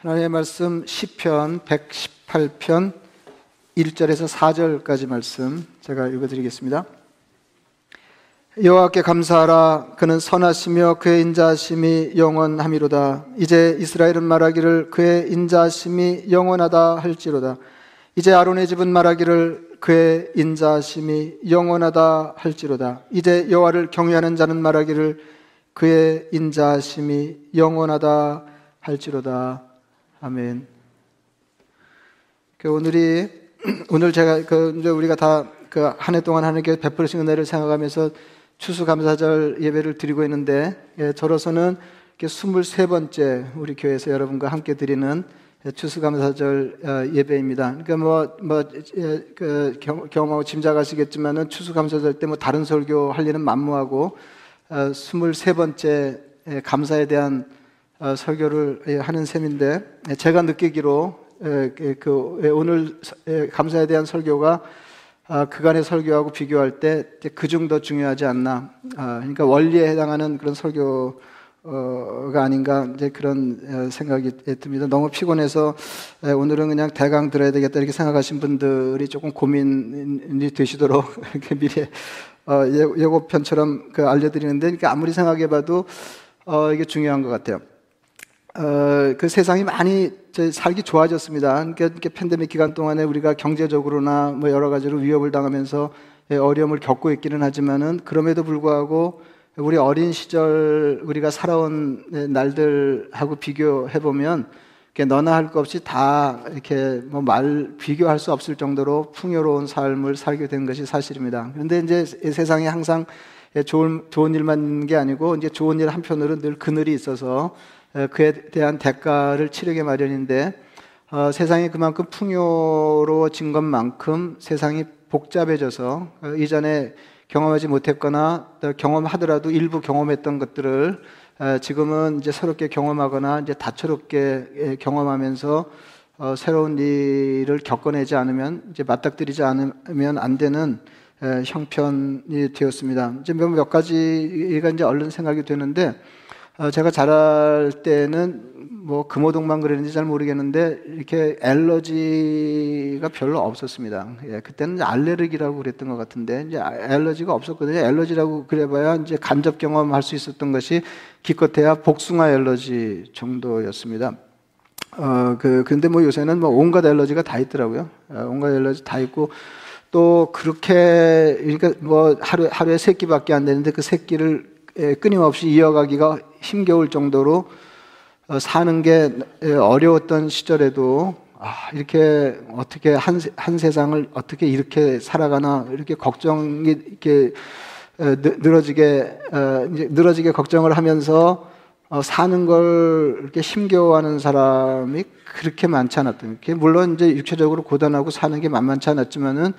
하나님의 0.00 0.28
말씀 0.28 0.84
시편 0.84 1.60
118편 1.60 2.92
1절에서 3.78 4.28
4절까지 4.28 5.08
말씀 5.08 5.66
제가 5.80 6.08
읽어 6.08 6.26
드리겠습니다. 6.26 6.84
여호와께 8.62 9.00
감사하라. 9.00 9.94
그는 9.96 10.20
선하시며 10.20 10.98
그의 10.98 11.22
인자하심이 11.22 12.12
영원함이로다. 12.14 13.24
이제 13.38 13.74
이스라엘은 13.80 14.22
말하기를 14.22 14.90
그의 14.90 15.32
인자하심이 15.32 16.24
영원하다 16.30 16.96
할지로다. 16.96 17.56
이제 18.16 18.34
아론의 18.34 18.66
집은 18.66 18.88
말하기를 18.88 19.78
그의 19.80 20.30
인자하심이 20.36 21.38
영원하다 21.48 22.34
할지로다. 22.36 23.00
이제 23.10 23.50
여호와를 23.50 23.90
경외하는 23.90 24.36
자는 24.36 24.60
말하기를 24.60 25.20
그의 25.72 26.28
인자하심이 26.32 27.36
영원하다 27.54 28.44
할지로다 28.80 29.65
아멘. 30.26 30.66
그 32.58 32.68
오늘이 32.68 33.30
오늘 33.90 34.10
제가 34.12 34.44
그 34.44 34.74
이제 34.76 34.88
우리가 34.88 35.14
다 35.14 35.44
그 35.70 35.94
한 36.00 36.16
해 36.16 36.20
동안 36.20 36.42
하나님께 36.42 36.80
베풀으신 36.80 37.20
은혜를 37.20 37.44
생각하면서 37.46 38.10
추수감사절 38.58 39.58
예배를 39.60 39.98
드리고 39.98 40.24
있는데 40.24 40.76
예, 40.98 41.12
저로서는 41.12 41.76
23번째 42.18 43.52
우리 43.54 43.76
교회에서 43.76 44.10
여러분과 44.10 44.48
함께 44.48 44.74
드리는 44.74 45.22
추수감사절 45.72 46.78
어, 46.82 47.14
예배입니다. 47.14 47.84
그러니까 47.84 47.96
뭐, 47.96 48.36
뭐, 48.42 48.64
예, 48.96 49.24
그 49.36 49.78
경험하고 50.10 50.42
짐작하시겠지만은 50.42 51.50
추수감사절 51.50 52.14
때 52.18 52.26
뭐 52.26 52.34
다른 52.34 52.64
설교 52.64 53.12
할 53.12 53.28
일은 53.28 53.40
만무하고, 53.42 54.16
어, 54.70 54.74
23번째 54.90 56.20
감사에 56.64 57.06
대한 57.06 57.44
어, 57.50 57.55
설교를 58.16 58.82
예, 58.88 58.98
하는 58.98 59.24
셈인데 59.24 60.00
예, 60.10 60.14
제가 60.14 60.42
느끼기로 60.42 61.18
예, 61.44 61.94
그 61.98 62.40
오늘 62.54 63.00
감사에 63.52 63.86
대한 63.86 64.04
설교가 64.04 64.62
아, 65.28 65.46
그간의 65.46 65.82
설교하고 65.82 66.30
비교할 66.30 66.78
때 66.78 67.04
그중 67.34 67.66
더 67.66 67.80
중요하지 67.80 68.26
않나. 68.26 68.70
아, 68.96 69.18
그러니까 69.18 69.44
원리에 69.44 69.88
해당하는 69.88 70.38
그런 70.38 70.54
설교 70.54 71.20
가 72.32 72.44
아닌가 72.44 72.88
이제 72.94 73.08
그런 73.08 73.58
어, 73.68 73.90
생각이 73.90 74.36
듭니다. 74.60 74.86
너무 74.86 75.10
피곤해서 75.10 75.74
오늘은 76.22 76.68
그냥 76.68 76.90
대강 76.90 77.30
들어야 77.30 77.50
되겠다 77.50 77.80
이렇게 77.80 77.90
생각하신 77.90 78.38
분들이 78.38 79.08
조금 79.08 79.32
고민이 79.32 80.50
되시도록 80.50 81.06
이렇게 81.34 81.56
미리 81.56 81.88
어, 82.46 82.62
예고편처럼 82.68 83.90
그 83.92 84.06
알려드리는데 84.06 84.64
그러니까 84.64 84.92
아무리 84.92 85.12
생각해봐도 85.12 85.86
어, 86.44 86.72
이게 86.72 86.84
중요한 86.84 87.22
것 87.22 87.30
같아요. 87.30 87.58
어, 88.58 89.14
그 89.18 89.28
세상이 89.28 89.64
많이 89.64 90.10
살기 90.52 90.82
좋아졌습니다. 90.82 91.72
그러니까 91.74 92.08
팬데믹 92.14 92.48
기간 92.48 92.72
동안에 92.72 93.02
우리가 93.04 93.34
경제적으로나 93.34 94.30
뭐 94.30 94.50
여러 94.50 94.70
가지로 94.70 94.98
위협을 94.98 95.30
당하면서 95.30 95.90
예, 96.30 96.36
어려움을 96.36 96.80
겪고 96.80 97.10
있기는 97.12 97.42
하지만은 97.42 98.00
그럼에도 98.04 98.44
불구하고 98.44 99.20
우리 99.56 99.76
어린 99.76 100.12
시절 100.12 101.00
우리가 101.04 101.30
살아온 101.30 102.04
예, 102.14 102.26
날들하고 102.26 103.36
비교해 103.36 103.98
보면 104.00 104.46
너나 105.06 105.34
할 105.34 105.50
것 105.50 105.60
없이 105.60 105.80
다 105.84 106.40
이렇게 106.50 107.02
뭐 107.06 107.20
말 107.20 107.74
비교할 107.78 108.18
수 108.18 108.32
없을 108.32 108.56
정도로 108.56 109.12
풍요로운 109.12 109.66
삶을 109.66 110.16
살게 110.16 110.46
된 110.46 110.64
것이 110.64 110.86
사실입니다. 110.86 111.50
그런데 111.52 111.80
이제 111.80 112.06
세상에 112.06 112.66
항상 112.66 113.04
예, 113.54 113.62
좋은 113.62 114.04
좋은 114.10 114.34
일만 114.34 114.86
게 114.86 114.96
아니고 114.96 115.36
이제 115.36 115.50
좋은 115.50 115.78
일 115.80 115.88
한편으로 115.88 116.38
늘 116.38 116.58
그늘이 116.58 116.94
있어서 116.94 117.54
그에 118.10 118.32
대한 118.50 118.78
대가를 118.78 119.48
치르게 119.48 119.82
마련인데 119.82 120.52
어, 121.10 121.30
세상이 121.32 121.70
그만큼 121.70 122.04
풍요로워진 122.10 123.52
것만큼 123.52 124.36
세상이 124.38 124.84
복잡해져서 125.08 126.08
어, 126.20 126.28
이전에 126.36 126.94
경험하지 127.28 127.68
못했거나 127.68 128.48
경험하더라도 128.76 129.50
일부 129.50 129.80
경험했던 129.80 130.38
것들을 130.38 131.00
어, 131.38 131.58
지금은 131.58 132.18
이제 132.18 132.32
새롭게 132.32 132.68
경험하거나 132.68 133.40
이제 133.40 133.54
다채롭게 133.54 134.46
예, 134.56 134.76
경험하면서 134.76 135.70
어, 136.18 136.34
새로운 136.36 136.78
일을 136.78 137.58
겪어내지 137.58 138.16
않으면 138.16 138.62
이제 138.70 138.82
맞닥뜨리지 138.82 139.42
않으면 139.42 140.18
안 140.18 140.38
되는 140.38 140.80
에, 141.22 141.42
형편이 141.44 142.52
되었습니다. 142.54 143.14
이제 143.20 143.32
몇, 143.32 143.48
몇 143.48 143.70
가지가 143.70 144.68
이제 144.70 144.84
얼른 144.84 145.10
생각이 145.10 145.44
되는데 145.44 145.88
어, 145.88 145.94
제가 146.72 146.90
자랄 146.90 147.70
때는 147.82 148.56
뭐 148.70 149.06
금호동만 149.06 149.60
그랬는지 149.60 149.92
잘 149.92 150.04
모르겠는데 150.06 150.80
이렇게 150.86 151.36
알러지가 151.42 153.08
별로 153.08 153.40
없었습니다. 153.40 154.16
예, 154.28 154.40
그때는 154.40 154.80
알레르기라고 154.80 155.58
그랬던 155.58 155.88
것 155.88 155.96
같은데 155.96 156.46
이제 156.48 156.58
알러지가 156.58 157.34
없었거든요. 157.34 157.84
알러지라고 157.84 158.46
그래봐야 158.46 158.94
이제 158.96 159.18
간접 159.20 159.58
경험할 159.58 160.02
수 160.02 160.14
있었던 160.14 160.52
것이 160.52 160.82
기껏해야 161.22 161.74
복숭아 161.74 162.24
알러지 162.24 163.10
정도였습니다. 163.12 164.16
어, 164.96 165.36
그, 165.38 165.62
근데 165.64 165.88
뭐 165.88 166.02
요새는 166.04 166.40
뭐 166.40 166.48
온갖 166.48 166.86
알러지가 166.86 167.20
다 167.20 167.38
있더라고요. 167.38 167.90
어, 168.08 168.26
온갖 168.30 168.54
알러지 168.54 168.84
다 168.84 168.98
있고 169.00 169.30
또 169.90 170.30
그렇게 170.32 171.36
그러니까 171.40 171.72
뭐 171.80 172.16
하루 172.20 172.48
하루에 172.50 172.78
세 172.78 172.94
끼밖에 172.94 173.34
안 173.34 173.44
되는데 173.44 173.72
그 173.72 173.82
세 173.82 173.98
끼를 173.98 174.44
예, 174.46 174.55
끊임없이 175.00 175.48
이어가기가 175.48 176.18
힘겨울 176.42 176.90
정도로 176.90 177.48
어, 178.28 178.38
사는 178.38 178.82
게 178.82 179.10
예, 179.42 179.54
어려웠던 179.54 180.28
시절에도 180.28 181.14
아, 181.38 181.70
이렇게 181.72 182.38
어떻게 182.52 182.92
한, 182.92 183.20
한 183.36 183.56
세상을 183.56 184.08
어떻게 184.12 184.46
이렇게 184.46 184.98
살아가나 184.98 185.66
이렇게 185.70 185.94
걱정이 185.94 186.68
이렇게 186.68 187.32
어, 187.98 188.04
늘어지게 188.20 189.18
어, 189.32 189.66
늘어지게 189.70 190.32
걱정을 190.32 190.76
하면서 190.76 191.50
사는 192.02 192.46
걸 192.46 193.18
이렇게 193.22 193.40
힘겨워하는 193.40 194.18
사람이 194.18 195.04
그렇게 195.24 195.68
많지 195.68 196.00
않았던 196.00 196.38
게 196.40 196.54
물론 196.54 196.94
이제 196.94 197.08
육체적으로 197.10 197.62
고단하고 197.62 198.10
사는 198.10 198.40
게 198.40 198.48
만만치 198.48 198.90
않았지만은 198.90 199.46
어, 199.46 199.52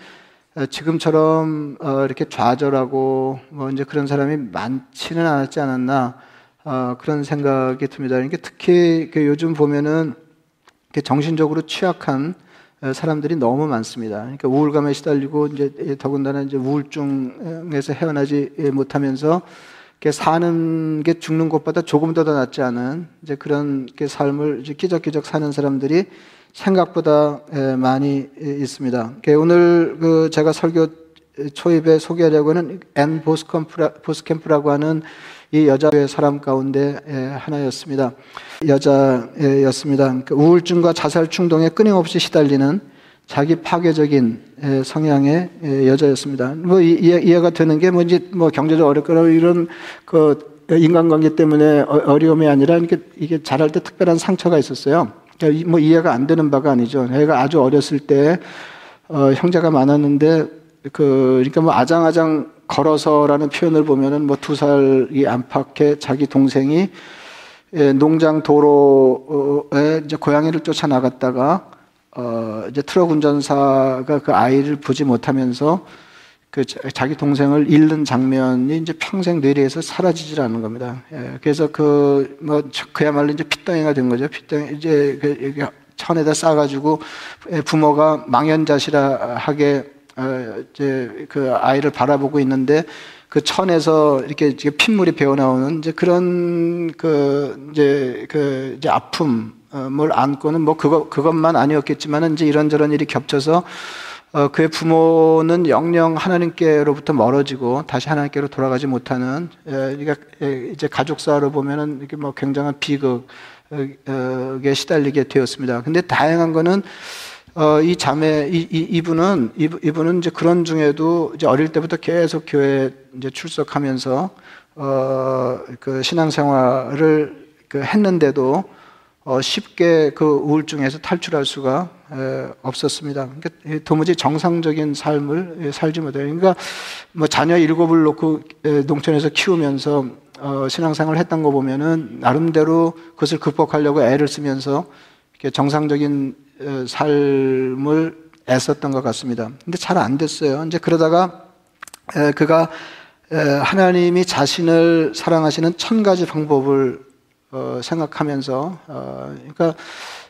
지금처럼 0.66 1.78
어, 1.80 2.04
이렇게 2.06 2.26
좌절하고 2.26 3.40
뭐 3.50 3.70
이제 3.70 3.84
그런 3.84 4.08
사람이 4.08 4.38
많지는 4.52 5.24
않았지 5.24 5.60
않았나 5.60 6.18
어, 6.64 6.98
그런 7.00 7.24
생각이 7.24 7.88
듭니다. 7.88 8.16
그러니까 8.16 8.38
특히 8.42 9.12
그 9.14 9.26
요즘 9.28 9.54
보면은 9.54 10.16
정신적으로 11.04 11.62
취약한 11.62 12.34
사람들이 12.94 13.36
너무 13.36 13.68
많습니다. 13.68 14.22
그러니까 14.22 14.48
우울감에 14.48 14.94
시달리고 14.94 15.48
이제 15.48 15.96
더군다나 16.00 16.42
이제 16.42 16.58
우울증에서 16.58 17.94
헤어나지 17.94 18.52
못하면서 18.74 19.42
사는 20.12 21.04
게 21.04 21.16
죽는 21.16 21.50
것보다 21.50 21.82
조금 21.82 22.14
더 22.14 22.24
낫지 22.24 22.62
않은 22.64 23.08
이제 23.22 23.36
그런 23.36 23.88
삶을 24.08 24.62
이제 24.62 24.74
끼적끼적 24.74 25.26
사는 25.26 25.52
사람들이 25.52 26.06
생각보다 26.58 27.42
많이 27.78 28.28
있습니다. 28.42 29.14
오늘 29.38 29.98
그 30.00 30.30
제가 30.32 30.52
설교 30.52 30.88
초입에 31.54 32.00
소개하려고 32.00 32.50
하는 32.50 32.80
앤 32.96 33.22
보스캠프라고 33.22 34.72
하는 34.72 35.04
이 35.52 35.68
여자의 35.68 36.08
사람 36.08 36.42
가운데 36.42 36.98
하나였습니다. 37.40 38.12
여자였습니다. 38.68 40.24
그 40.26 40.34
우울증과 40.34 40.94
자살 40.94 41.30
충동에 41.30 41.70
끊임없이 41.70 42.18
시달리는 42.18 42.82
자기 43.28 43.58
파괴적인 43.58 44.84
성향의 44.84 45.50
여자였습니다. 45.86 46.56
뭐 46.56 46.82
이해가 46.82 47.52
되는 47.52 47.78
게 47.78 47.92
뭐지 47.92 48.30
뭐 48.34 48.50
경제적 48.50 48.88
어렵거나 48.88 49.30
이런 49.30 49.68
그 50.06 50.58
인간관계 50.70 51.36
때문에 51.36 51.82
어, 51.82 52.02
어려움이 52.08 52.46
아니라 52.46 52.78
이게 53.16 53.42
자랄 53.42 53.70
때 53.70 53.80
특별한 53.80 54.18
상처가 54.18 54.58
있었어요. 54.58 55.14
뭐 55.66 55.80
이해가 55.80 56.12
안 56.12 56.28
되는 56.28 56.50
바가 56.52 56.72
아니죠. 56.72 57.08
애가 57.12 57.40
아주 57.40 57.62
어렸을 57.62 58.00
때 58.00 58.40
어, 59.08 59.32
형제가 59.34 59.72
많았는데 59.72 60.48
그 60.92 61.38
그러니까 61.40 61.62
뭐 61.62 61.74
아장아장 61.74 62.52
걸어서라는 62.68 63.50
표현을 63.50 63.84
보면은 63.86 64.26
뭐 64.28 64.38
두 64.42 64.56
살이 64.56 65.28
안팎의 65.28 66.00
자기 66.00 66.28
동생이 66.28 66.90
예, 67.74 67.94
농장 67.94 68.44
도로에 68.44 70.02
이제 70.06 70.16
고양이를 70.16 70.62
쫓아 70.62 70.88
나갔다가 70.88 71.70
어 72.16 72.64
이제 72.70 72.82
트럭 72.82 73.12
운전사가 73.12 74.20
그 74.24 74.34
아이를 74.34 74.78
보지 74.78 75.04
못하면서 75.04 75.86
그 76.50 76.64
자기 76.66 77.16
동생을 77.16 77.70
잃는 77.70 78.06
장면이 78.06 78.78
이제 78.78 78.94
평생 78.98 79.42
뇌리에서 79.42 79.82
사라지질 79.82 80.42
않는 80.42 80.62
겁니다. 80.62 81.04
예, 81.12 81.38
그래서 81.42 81.68
그 81.72 82.38
뭐 82.40 82.64
그야말로 82.94 83.32
이제 83.32 83.44
핏덩이가 83.44 83.94
된 83.94 84.10
거죠. 84.10 84.28
핏덩이 84.28 84.76
이제 84.78 85.18
그 85.22 85.68
천에다 85.96 86.34
싸가지고 86.34 87.02
예, 87.52 87.62
부모가 87.62 88.26
망연자실하게 88.28 89.92
어, 90.16 90.56
이제 90.74 91.28
그 91.30 91.54
아이를 91.54 91.92
바라보고 91.92 92.40
있는데 92.40 92.84
그 93.30 93.42
천에서 93.42 94.24
이렇게 94.24 94.56
핏물이 94.56 95.12
배어 95.14 95.36
나오는 95.36 95.80
이제 95.80 95.92
그런 95.92 96.92
그 96.94 97.70
이제 97.72 98.26
그 98.30 98.76
이제 98.78 98.90
아픔 98.90 99.54
뭘 99.92 100.12
안고는 100.14 100.62
뭐 100.62 100.78
그거 100.78 101.10
그것만 101.10 101.56
아니었겠지만은 101.56 102.34
이제 102.34 102.46
이런저런 102.46 102.94
일이 102.94 103.06
겹쳐서 103.06 103.64
어, 104.38 104.50
그의 104.50 104.68
부모는 104.68 105.68
영영 105.68 106.16
하나님께로부터 106.16 107.12
멀어지고 107.12 107.88
다시 107.88 108.08
하나님께로 108.08 108.50
돌아가지 108.50 108.86
못하는 108.86 109.50
에, 109.66 109.72
그러니까 109.72 110.14
에, 110.44 110.70
이제 110.72 110.88
가족사로 110.88 111.52
보면은 111.52 112.02
이게 112.04 112.16
뭐 112.16 112.34
굉장한 112.36 112.76
비극에 112.80 114.74
시달리게 114.76 115.24
되었습니다. 115.24 115.82
근데 115.82 116.02
다양한 116.02 116.54
거는 116.54 116.84
어, 117.56 117.82
이 117.82 117.96
자매 117.96 118.48
이분은 118.48 119.54
이분은 119.58 120.20
이제 120.20 120.30
그런 120.30 120.66
중에도 120.66 121.32
이제 121.34 121.48
어릴 121.48 121.70
때부터 121.70 121.98
계속 121.98 122.44
교회 122.46 122.92
이제 123.18 123.32
출석하면서 123.32 124.30
어, 124.76 125.60
그 125.80 126.04
신앙생활을 126.04 127.48
그 127.70 127.82
했는데도 127.82 128.66
어, 129.24 129.42
쉽게 129.42 130.12
그 130.12 130.26
우울증에서 130.26 131.00
탈출할 131.00 131.44
수가 131.44 131.90
에, 131.90 131.97
없었습니다. 132.62 133.30
그러니까 133.40 133.84
도무지 133.84 134.16
정상적인 134.16 134.94
삶을 134.94 135.72
살지 135.74 136.02
못해요. 136.02 136.24
그러니까 136.24 136.56
뭐 137.12 137.28
자녀 137.28 137.58
일곱을 137.58 138.04
놓고 138.04 138.42
에, 138.66 138.82
농촌에서 138.82 139.30
키우면서 139.30 140.06
어, 140.40 140.68
신앙생활을 140.70 141.20
했던 141.20 141.44
거 141.44 141.52
보면은 141.52 142.18
나름대로 142.20 142.94
그것을 143.16 143.40
극복하려고 143.40 144.02
애를 144.02 144.28
쓰면서 144.28 144.86
이렇게 145.34 145.50
정상적인 145.50 146.36
에, 146.62 146.86
삶을 146.88 148.18
애썼던 148.50 148.92
것 148.92 149.02
같습니다. 149.04 149.52
근데 149.66 149.78
잘 149.78 149.98
안 149.98 150.18
됐어요. 150.18 150.64
이제 150.66 150.78
그러다가 150.78 151.44
에, 152.16 152.32
그가 152.32 152.70
하나님이 153.30 154.24
자신을 154.24 155.12
사랑하시는 155.14 155.76
천 155.76 156.02
가지 156.02 156.26
방법을 156.26 157.06
어, 157.52 157.80
생각하면서 157.84 158.80
어, 158.88 159.36
그러니까 159.36 159.70
에, 159.70 159.74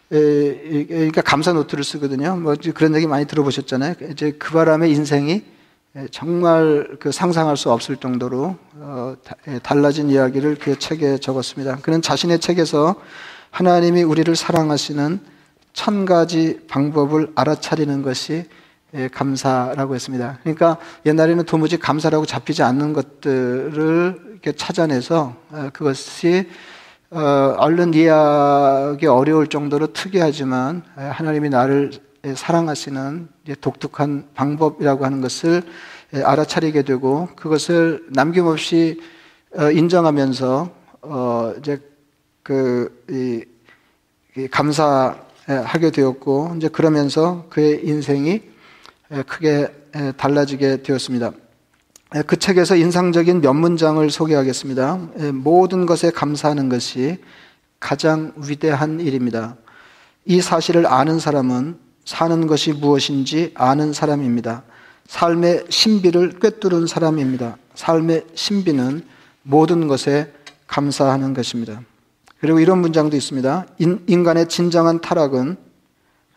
그러니까 0.10 1.22
감사 1.22 1.54
노트를 1.54 1.84
쓰거든요. 1.84 2.38
뭐 2.38 2.56
그런 2.74 2.96
얘기 2.96 3.08
많이 3.08 3.26
들어보셨잖아요. 3.26 3.96
이제 4.12 4.32
그 4.40 4.54
바람에 4.54 4.90
인생이 4.90 5.44
정말 6.12 6.98
그 7.00 7.12
상상할 7.12 7.58
수 7.58 7.72
없을 7.72 7.98
정도로 7.98 8.56
어, 8.76 9.16
달라진 9.64 10.10
이야기를 10.10 10.58
그 10.60 10.78
책에 10.78 11.18
적었습니다. 11.18 11.78
그는 11.78 12.02
자신의 12.02 12.40
책에서 12.40 12.96
하나님이 13.50 14.04
우리를 14.04 14.36
사랑하시는 14.36 15.20
천 15.74 16.06
가지 16.06 16.60
방법을 16.68 17.32
알아차리는 17.36 18.02
것이 18.04 18.46
감사라고 19.12 19.96
했습니다. 19.96 20.40
그러니까 20.44 20.78
옛날에는 21.06 21.44
도무지 21.46 21.78
감사라고 21.78 22.26
잡히지 22.26 22.64
않는 22.64 22.94
것들을 22.94 24.28
이렇게 24.32 24.52
찾아내서 24.52 25.36
그것이 25.74 26.48
어, 27.10 27.56
얼른 27.58 27.94
이해하기 27.94 29.08
어려울 29.08 29.48
정도로 29.48 29.94
특이하지만 29.94 30.84
하나님이 30.96 31.48
나를 31.48 31.92
사랑하시는 32.36 33.30
독특한 33.62 34.28
방법이라고 34.34 35.06
하는 35.06 35.22
것을 35.22 35.64
알아차리게 36.14 36.82
되고 36.82 37.30
그것을 37.38 38.06
남김없이 38.10 39.00
어, 39.56 39.72
인정하면서 39.72 40.70
어, 41.04 41.54
이제 41.60 41.80
그 42.44 43.06
이, 43.10 43.46
감사하게 44.52 45.92
되었고 45.92 46.56
이제 46.58 46.68
그러면서 46.68 47.46
그의 47.50 47.88
인생이 47.88 48.42
크게 49.26 49.68
달라지게 50.18 50.84
되었습니다. 50.84 51.32
그 52.26 52.38
책에서 52.38 52.76
인상적인 52.76 53.42
몇 53.42 53.54
문장을 53.54 54.10
소개하겠습니다. 54.10 55.00
모든 55.34 55.86
것에 55.86 56.10
감사하는 56.12 56.70
것이 56.70 57.18
가장 57.80 58.34
위대한 58.38 59.00
일입니다. 59.00 59.58
이 60.26 60.42
사실을 60.42 60.86
아는 60.88 61.20
사람은 61.20 61.78
사는 62.06 62.48
것이 62.48 62.72
무엇인지 62.72 63.52
아는 63.56 63.92
사람입니다. 63.92 64.64
삶의 65.08 65.66
신비를 65.70 66.40
꿰뚫은 66.40 66.88
사람입니다. 66.88 67.58
삶의 67.76 68.26
신비는 68.34 69.04
모든 69.44 69.88
것에 69.88 70.32
감사하는 70.68 71.34
것입니다. 71.34 71.82
그리고 72.40 72.60
이런 72.60 72.80
문장도 72.80 73.16
있습니다. 73.16 73.66
인, 73.80 74.24
간의 74.24 74.48
진정한 74.48 75.02
타락은 75.02 75.58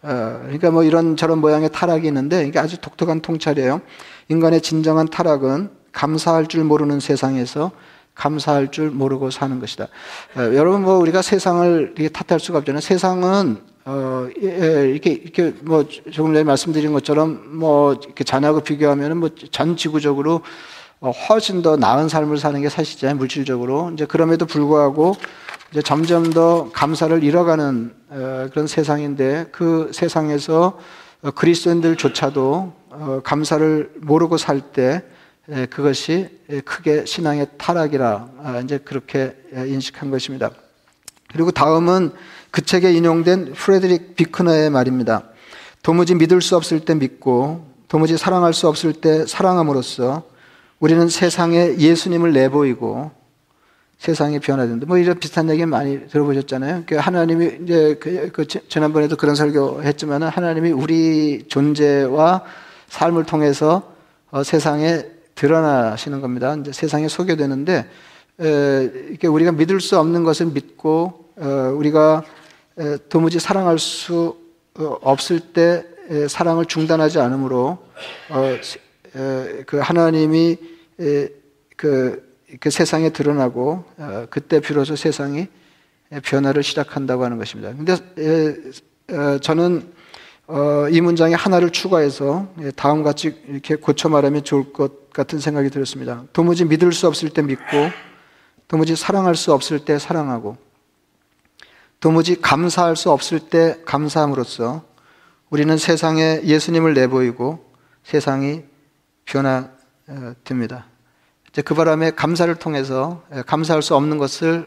어, 0.02 0.40
그러니까 0.42 0.70
뭐 0.70 0.82
이런 0.82 1.16
저런 1.16 1.40
모양의 1.40 1.70
타락이 1.72 2.06
있는데 2.06 2.46
이게 2.46 2.58
아주 2.58 2.80
독특한 2.80 3.20
통찰이에요. 3.20 3.82
인간의 4.30 4.60
진정한 4.62 5.08
타락은 5.08 5.70
감사할 5.92 6.46
줄 6.46 6.64
모르는 6.64 7.00
세상에서 7.00 7.72
감사할 8.14 8.70
줄 8.70 8.90
모르고 8.90 9.30
사는 9.30 9.58
것이다. 9.58 9.84
어, 10.36 10.40
여러분 10.54 10.82
뭐 10.82 10.98
우리가 10.98 11.20
세상을 11.20 11.94
탓할 12.12 12.38
수가 12.38 12.58
없잖아요. 12.58 12.80
세상은 12.80 13.58
어, 13.84 14.28
예, 14.42 14.82
예, 14.84 14.90
이렇게 14.90 15.10
이렇게 15.10 15.54
뭐 15.62 15.84
조금 16.12 16.32
전에 16.32 16.44
말씀드린 16.44 16.92
것처럼 16.92 17.58
뭐 17.58 17.94
이렇게 17.94 18.22
자하고 18.22 18.60
비교하면은 18.60 19.16
뭐전 19.16 19.76
지구적으로 19.76 20.42
어, 21.00 21.10
훨씬 21.10 21.62
더 21.62 21.76
나은 21.76 22.08
삶을 22.08 22.38
사는 22.38 22.60
게 22.60 22.68
사실이잖아요. 22.68 23.16
물질적으로 23.16 23.90
이제 23.94 24.04
그럼에도 24.04 24.46
불구하고 24.46 25.16
이제 25.72 25.82
점점 25.82 26.30
더 26.30 26.70
감사를 26.72 27.24
잃어가는 27.24 27.94
어, 28.10 28.48
그런 28.52 28.66
세상인데 28.68 29.46
그 29.50 29.90
세상에서 29.92 30.66
어, 30.76 30.78
그리스도인들조차도 31.34 32.72
어, 32.90 33.20
감사를 33.22 33.92
모르고 34.00 34.36
살 34.36 34.72
때 34.72 35.02
그것이 35.70 36.28
크게 36.64 37.04
신앙의 37.06 37.48
타락이라 37.58 38.28
아, 38.42 38.60
이제 38.62 38.78
그렇게 38.78 39.34
인식한 39.52 40.10
것입니다. 40.10 40.50
그리고 41.32 41.50
다음은 41.50 42.12
그 42.50 42.62
책에 42.62 42.92
인용된 42.92 43.54
프레드릭 43.54 44.14
비크너의 44.16 44.70
말입니다. 44.70 45.24
도무지 45.82 46.14
믿을 46.14 46.40
수 46.40 46.56
없을 46.56 46.80
때 46.80 46.94
믿고 46.94 47.66
도무지 47.88 48.16
사랑할 48.16 48.54
수 48.54 48.68
없을 48.68 48.92
때 48.92 49.26
사랑함으로써 49.26 50.22
우리는 50.78 51.08
세상에 51.08 51.76
예수님을 51.78 52.32
내보이고 52.32 53.10
세상이 54.00 54.38
변화된다. 54.38 54.86
뭐 54.86 54.96
이런 54.96 55.18
비슷한 55.18 55.50
얘기 55.50 55.66
많이 55.66 56.08
들어보셨잖아요. 56.08 56.84
그 56.86 56.96
하나님이 56.96 57.58
이제 57.62 57.96
그, 58.00 58.30
그 58.32 58.46
지난번에도 58.46 59.14
그런 59.16 59.34
설교 59.34 59.82
했지만 59.82 60.22
하나님이 60.22 60.70
우리 60.70 61.44
존재와 61.46 62.42
삶을 62.88 63.24
통해서 63.24 63.92
어, 64.30 64.42
세상에 64.42 65.04
드러나시는 65.34 66.22
겁니다. 66.22 66.56
이제 66.58 66.72
세상에 66.72 67.08
소개되는데 67.08 67.90
에, 68.40 68.90
이렇게 69.10 69.28
우리가 69.28 69.52
믿을 69.52 69.82
수 69.82 69.98
없는 69.98 70.24
것을 70.24 70.46
믿고 70.46 71.26
어, 71.36 71.74
우리가 71.76 72.24
에, 72.78 72.96
도무지 73.10 73.38
사랑할 73.38 73.78
수 73.78 74.38
어, 74.78 74.96
없을 75.02 75.40
때 75.40 75.84
에, 76.08 76.26
사랑을 76.26 76.64
중단하지 76.64 77.20
않으므로 77.20 77.76
어, 78.30 78.56
에, 79.14 79.64
그 79.66 79.78
하나님이 79.78 80.56
에, 81.00 81.28
그 81.76 82.29
그 82.58 82.70
세상에 82.70 83.10
드러나고 83.10 83.84
어, 83.98 84.26
그때 84.30 84.60
비로소 84.60 84.96
세상이 84.96 85.48
변화를 86.24 86.62
시작한다고 86.62 87.24
하는 87.24 87.38
것입니다. 87.38 87.72
근데 87.72 87.94
어, 89.12 89.38
저는 89.38 89.92
어, 90.48 90.88
이 90.90 91.00
문장에 91.00 91.34
하나를 91.34 91.70
추가해서 91.70 92.48
다음 92.74 93.04
같이 93.04 93.40
이렇게 93.46 93.76
고쳐 93.76 94.08
말하면 94.08 94.42
좋을 94.42 94.72
것 94.72 95.12
같은 95.12 95.38
생각이 95.38 95.70
들었습니다. 95.70 96.24
도무지 96.32 96.64
믿을 96.64 96.92
수 96.92 97.06
없을 97.06 97.28
때 97.28 97.40
믿고, 97.40 97.64
도무지 98.66 98.96
사랑할 98.96 99.36
수 99.36 99.52
없을 99.52 99.84
때 99.84 100.00
사랑하고, 100.00 100.56
도무지 102.00 102.40
감사할 102.40 102.96
수 102.96 103.12
없을 103.12 103.38
때 103.38 103.78
감사함으로써 103.84 104.82
우리는 105.50 105.76
세상에 105.76 106.40
예수님을 106.42 106.94
내보이고 106.94 107.64
세상이 108.02 108.62
변화됩니다. 109.26 110.89
그 111.64 111.74
바람에 111.74 112.12
감사를 112.12 112.54
통해서 112.56 113.22
감사할 113.46 113.82
수 113.82 113.96
없는 113.96 114.18
것을 114.18 114.66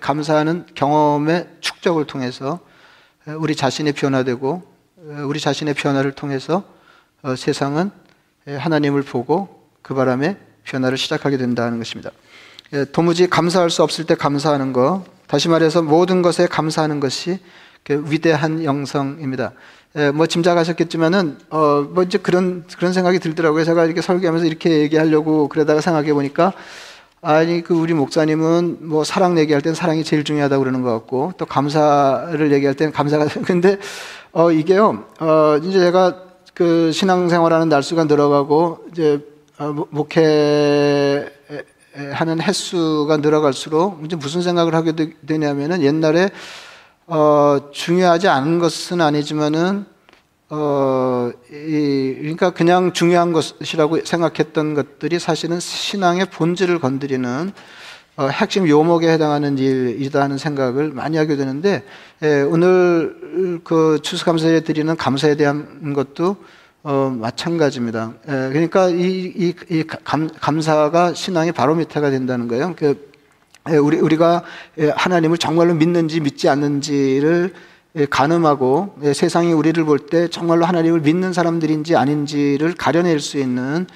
감사하는 0.00 0.66
경험의 0.74 1.48
축적을 1.60 2.06
통해서 2.06 2.60
우리 3.26 3.54
자신이 3.54 3.92
변화되고 3.92 4.62
우리 5.26 5.38
자신의 5.38 5.74
변화를 5.74 6.12
통해서 6.12 6.64
어, 7.22 7.34
세상은 7.34 7.90
하나님을 8.46 9.02
보고 9.02 9.68
그 9.82 9.94
바람에 9.94 10.36
변화를 10.64 10.96
시작하게 10.96 11.36
된다는 11.36 11.78
것입니다. 11.78 12.10
도무지 12.92 13.28
감사할 13.28 13.70
수 13.70 13.82
없을 13.82 14.04
때 14.04 14.14
감사하는 14.14 14.72
것, 14.72 15.04
다시 15.26 15.48
말해서 15.48 15.82
모든 15.82 16.22
것에 16.22 16.46
감사하는 16.46 17.00
것이 17.00 17.38
그 17.84 18.04
위대한 18.08 18.64
영성입니다. 18.64 19.52
예, 19.96 20.10
뭐 20.10 20.26
짐작하셨겠지만은 20.26 21.38
어뭐 21.48 22.02
이제 22.04 22.18
그런 22.18 22.64
그런 22.76 22.92
생각이 22.92 23.18
들더라고요. 23.20 23.64
제가 23.64 23.86
이렇게 23.86 24.02
설교하면서 24.02 24.46
이렇게 24.46 24.80
얘기하려고 24.80 25.48
그러다가 25.48 25.80
생각해 25.80 26.12
보니까 26.12 26.52
아니 27.22 27.62
그 27.62 27.74
우리 27.74 27.94
목사님은 27.94 28.78
뭐 28.82 29.02
사랑 29.02 29.38
얘기할 29.38 29.62
땐 29.62 29.74
사랑이 29.74 30.04
제일 30.04 30.24
중요하다고 30.24 30.62
그러는 30.62 30.82
것 30.82 30.92
같고 30.92 31.32
또 31.38 31.46
감사를 31.46 32.52
얘기할 32.52 32.74
때는 32.74 32.92
감사가 32.92 33.26
근데 33.46 33.78
어 34.32 34.52
이게요. 34.52 35.04
어 35.20 35.56
이제 35.62 35.78
제가 35.78 36.22
그 36.52 36.92
신앙생활하는 36.92 37.68
날수가 37.68 38.04
늘어가고 38.04 38.88
이제 38.92 39.20
어, 39.58 39.74
목회 39.90 41.32
하는 42.12 42.40
횟수가 42.40 43.16
늘어갈수록 43.16 44.04
이제 44.04 44.16
무슨 44.16 44.42
생각을 44.42 44.74
하게 44.74 44.92
되냐면은 45.26 45.82
옛날에 45.82 46.30
어, 47.10 47.70
중요하지 47.72 48.28
않은 48.28 48.58
것은 48.58 49.00
아니지만은 49.00 49.86
어, 50.50 51.30
이, 51.50 52.14
그러니까 52.18 52.50
그냥 52.50 52.92
중요한 52.92 53.32
것이라고 53.32 54.04
생각했던 54.04 54.74
것들이 54.74 55.18
사실은 55.18 55.58
신앙의 55.58 56.26
본질을 56.26 56.80
건드리는 56.80 57.52
어, 58.16 58.26
핵심 58.26 58.68
요목에 58.68 59.10
해당하는 59.10 59.56
일이다 59.56 60.20
하는 60.20 60.36
생각을 60.36 60.90
많이 60.90 61.16
하게 61.16 61.36
되는데 61.36 61.82
예, 62.22 62.42
오늘 62.42 63.60
그 63.64 64.00
추수감사에 64.02 64.60
드리는 64.60 64.94
감사에 64.94 65.36
대한 65.36 65.94
것도 65.94 66.36
어, 66.82 67.16
마찬가지입니다. 67.18 68.12
예, 68.28 68.32
그러니까 68.52 68.90
이, 68.90 69.32
이, 69.34 69.54
이 69.70 69.84
감, 70.04 70.28
감사가 70.28 71.14
신앙의 71.14 71.52
바로미터가 71.52 72.10
된다는 72.10 72.48
거예요. 72.48 72.74
그, 72.76 72.86
예, 72.86 73.07
우리, 73.76 73.98
우리가 73.98 74.42
예, 74.78 74.90
하나님을 74.90 75.38
정말로 75.38 75.74
믿는지 75.74 76.20
믿지 76.20 76.48
않는지를 76.48 77.52
예, 77.96 78.06
가늠하고 78.06 78.96
예, 79.02 79.12
세상이 79.12 79.52
우리를 79.52 79.82
볼 79.84 79.98
때 79.98 80.28
정말로 80.28 80.64
하나님을 80.64 81.00
믿는 81.00 81.32
사람들인지 81.32 81.96
아닌지를 81.96 82.74
가려낼 82.74 83.20
수 83.20 83.38
있는 83.38 83.86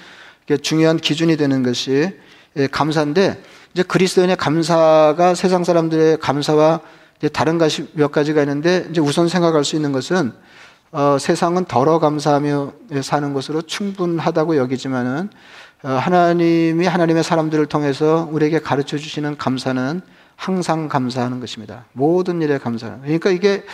중요한 0.60 0.98
기준이 0.98 1.36
되는 1.36 1.62
것이 1.62 2.10
예, 2.56 2.66
감사인데 2.66 3.42
이제 3.72 3.82
그리스도인의 3.82 4.36
감사가 4.36 5.34
세상 5.34 5.64
사람들의 5.64 6.18
감사와 6.18 6.80
다른 7.32 7.56
것이 7.56 7.88
몇 7.94 8.10
가지가 8.12 8.42
있는데 8.42 8.86
이제 8.90 9.00
우선 9.00 9.28
생각할 9.28 9.64
수 9.64 9.76
있는 9.76 9.92
것은 9.92 10.32
어, 10.90 11.16
세상은 11.18 11.64
덜어 11.64 11.98
감사하며 12.00 12.72
사는 13.02 13.32
것으로 13.32 13.62
충분하다고 13.62 14.58
여기지만은 14.58 15.30
어, 15.30 15.30
하나님이 15.82 16.86
하나님의 16.86 17.24
사람들을 17.24 17.66
통해서 17.66 18.28
우리에게 18.30 18.60
가르쳐 18.60 18.96
주시는 18.96 19.36
감사는 19.36 20.00
항상 20.36 20.88
감사하는 20.88 21.40
것입니다. 21.40 21.84
모든 21.92 22.40
일에 22.40 22.58
감사하는. 22.58 23.02
그러니까 23.02 23.30
이게 23.30 23.64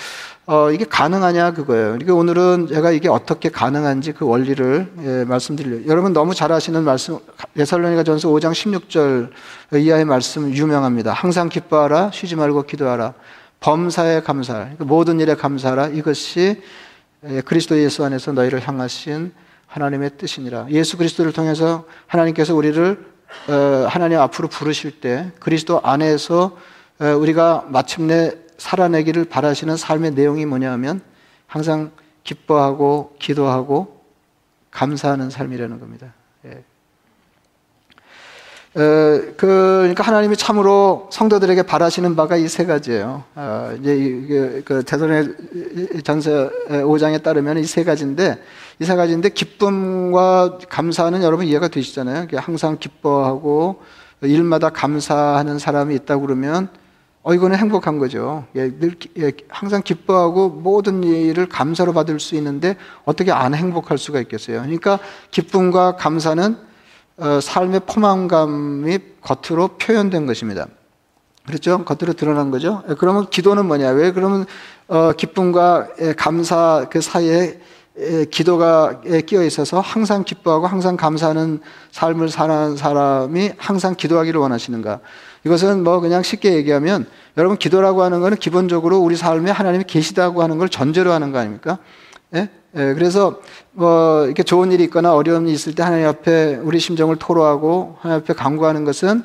어, 0.47 0.71
이게 0.71 0.87
가능하냐 0.87 1.53
그거예요. 1.53 1.93
그러니까 1.93 2.15
오늘은 2.15 2.69
제가 2.69 2.91
이게 2.91 3.09
어떻게 3.09 3.51
가능한지 3.51 4.13
그 4.13 4.27
원리를 4.27 4.93
예, 5.05 5.25
말씀드려요. 5.25 5.87
여러분 5.87 6.15
너무 6.15 6.35
잘 6.35 6.51
아시는 6.53 6.85
말씀 6.85 7.19
예살로니가 7.57 8.03
전서 8.03 8.29
5장 8.29 8.53
16절 8.53 9.31
이하의 9.79 10.07
말씀 10.07 10.55
유명합니다. 10.55 11.13
항상 11.13 11.51
기뻐하라, 11.51 12.11
쉬지 12.15 12.37
말고 12.37 12.63
기도하라. 12.63 13.13
범사에 13.61 14.23
감사하라. 14.23 14.65
그러니까 14.65 14.85
모든 14.87 15.21
일에 15.21 15.35
감사하라. 15.35 15.89
이것이 15.89 16.63
예, 17.29 17.41
그리스도 17.43 17.79
예수 17.79 18.05
안에서 18.05 18.33
너희를 18.33 18.67
향하신 18.67 19.33
하나님의 19.69 20.13
뜻이니라. 20.19 20.67
예수 20.71 20.97
그리스도를 20.97 21.33
통해서 21.33 21.85
하나님께서 22.07 22.55
우리를 22.55 23.07
어, 23.49 23.87
하나님 23.89 24.19
앞으로 24.21 24.49
부르실 24.49 25.01
때 25.01 25.31
그리스도 25.39 25.81
안에서 25.85 26.57
어, 27.01 27.05
우리가 27.07 27.67
마침내 27.69 28.33
살아내기를 28.57 29.27
바라시는 29.27 29.77
삶의 29.77 30.13
내용이 30.13 30.47
뭐냐면 30.47 31.01
항상 31.47 31.93
기뻐하고 32.25 33.15
기도하고 33.19 34.03
감사하는 34.71 35.31
삶이라는 35.31 35.79
겁니다. 35.79 36.13
예. 36.47 36.51
어, 38.75 38.81
그, 39.37 39.37
그러니까 39.37 40.03
하나님이 40.05 40.37
참으로 40.37 41.09
성도들에게 41.13 41.63
바라시는 41.63 42.17
바가 42.17 42.37
이 42.37 42.49
세 42.49 42.65
가지예요. 42.67 43.25
어, 43.35 43.77
이제 43.81 43.95
그, 44.29 44.63
그 44.65 44.83
대선의 44.85 45.35
전서 46.05 46.51
5장에 46.69 47.23
따르면 47.23 47.59
이 47.59 47.65
세 47.65 47.85
가지인데 47.85 48.39
이 48.81 48.85
세 48.85 48.95
가지인데 48.95 49.31
기쁨과 49.31 50.59
감사는 50.69 51.23
여러분 51.23 51.47
이해가 51.47 51.69
되시잖아요. 51.69 52.29
항상 52.37 52.79
기뻐하고 52.79 53.83
일마다 54.23 54.71
감사하는 54.71 55.59
사람이 55.59 55.95
있다고 55.97 56.23
그러면 56.23 56.69
어 57.23 57.35
이거는 57.35 57.59
행복한 57.59 57.99
거죠. 57.99 58.47
예, 58.55 58.71
늘 58.79 58.95
예, 59.19 59.33
항상 59.49 59.83
기뻐하고 59.83 60.49
모든 60.49 61.03
일을 61.03 61.49
감사로 61.49 61.93
받을 61.93 62.21
수 62.21 62.37
있는데 62.37 62.77
어떻게 63.05 63.33
안 63.33 63.53
행복할 63.55 63.99
수가 63.99 64.21
있겠어요? 64.21 64.61
그러니까 64.63 65.01
기쁨과 65.33 65.97
감사는 65.97 66.57
어, 67.17 67.41
삶의 67.43 67.81
포만감이 67.81 68.99
겉으로 69.23 69.77
표현된 69.79 70.27
것입니다. 70.27 70.69
그렇죠? 71.45 71.85
겉으로 71.85 72.13
드러난 72.13 72.53
거죠. 72.53 72.85
예, 72.89 72.95
그러면 72.97 73.29
기도는 73.29 73.67
뭐냐? 73.67 73.91
왜 73.91 74.13
그러면 74.13 74.47
어, 74.87 75.13
기쁨과 75.13 75.89
예, 76.01 76.13
감사 76.13 76.87
그 76.91 77.01
사이에 77.01 77.35
예, 77.35 77.61
기도가 78.31 79.01
끼어 79.27 79.43
있어서 79.43 79.81
항상 79.81 80.25
기뻐하고 80.25 80.67
항상 80.67 80.97
감사하는 80.97 81.61
삶을 81.91 82.29
사는 82.29 82.77
사람이 82.77 83.53
항상 83.57 83.95
기도하기를 83.97 84.41
원하시는가? 84.41 85.01
이것은 85.45 85.83
뭐 85.85 86.01
그냥 86.01 86.23
쉽게 86.23 86.55
얘기하면 86.55 87.07
여러분 87.37 87.57
기도라고 87.57 88.03
하는 88.03 88.21
것은 88.21 88.37
기본적으로 88.37 88.99
우리 88.99 89.17
삶에 89.17 89.51
하나님이 89.51 89.85
계시다고 89.85 90.43
하는 90.43 90.59
걸 90.59 90.69
전제로 90.69 91.13
하는 91.13 91.33
거 91.33 91.39
아닙니까? 91.39 91.79
예? 92.35 92.49
예, 92.77 92.95
그래서 92.95 93.41
뭐 93.73 94.27
이렇게 94.27 94.43
좋은 94.43 94.71
일이 94.73 94.85
있거나 94.85 95.15
어려움이 95.15 95.51
있을 95.53 95.75
때 95.75 95.83
하나님 95.83 96.07
앞에 96.07 96.61
우리 96.63 96.79
심정을 96.79 97.17
토로하고 97.17 97.97
하나님 98.01 98.23
앞에 98.23 98.35
간구하는 98.35 98.85
것은 98.85 99.23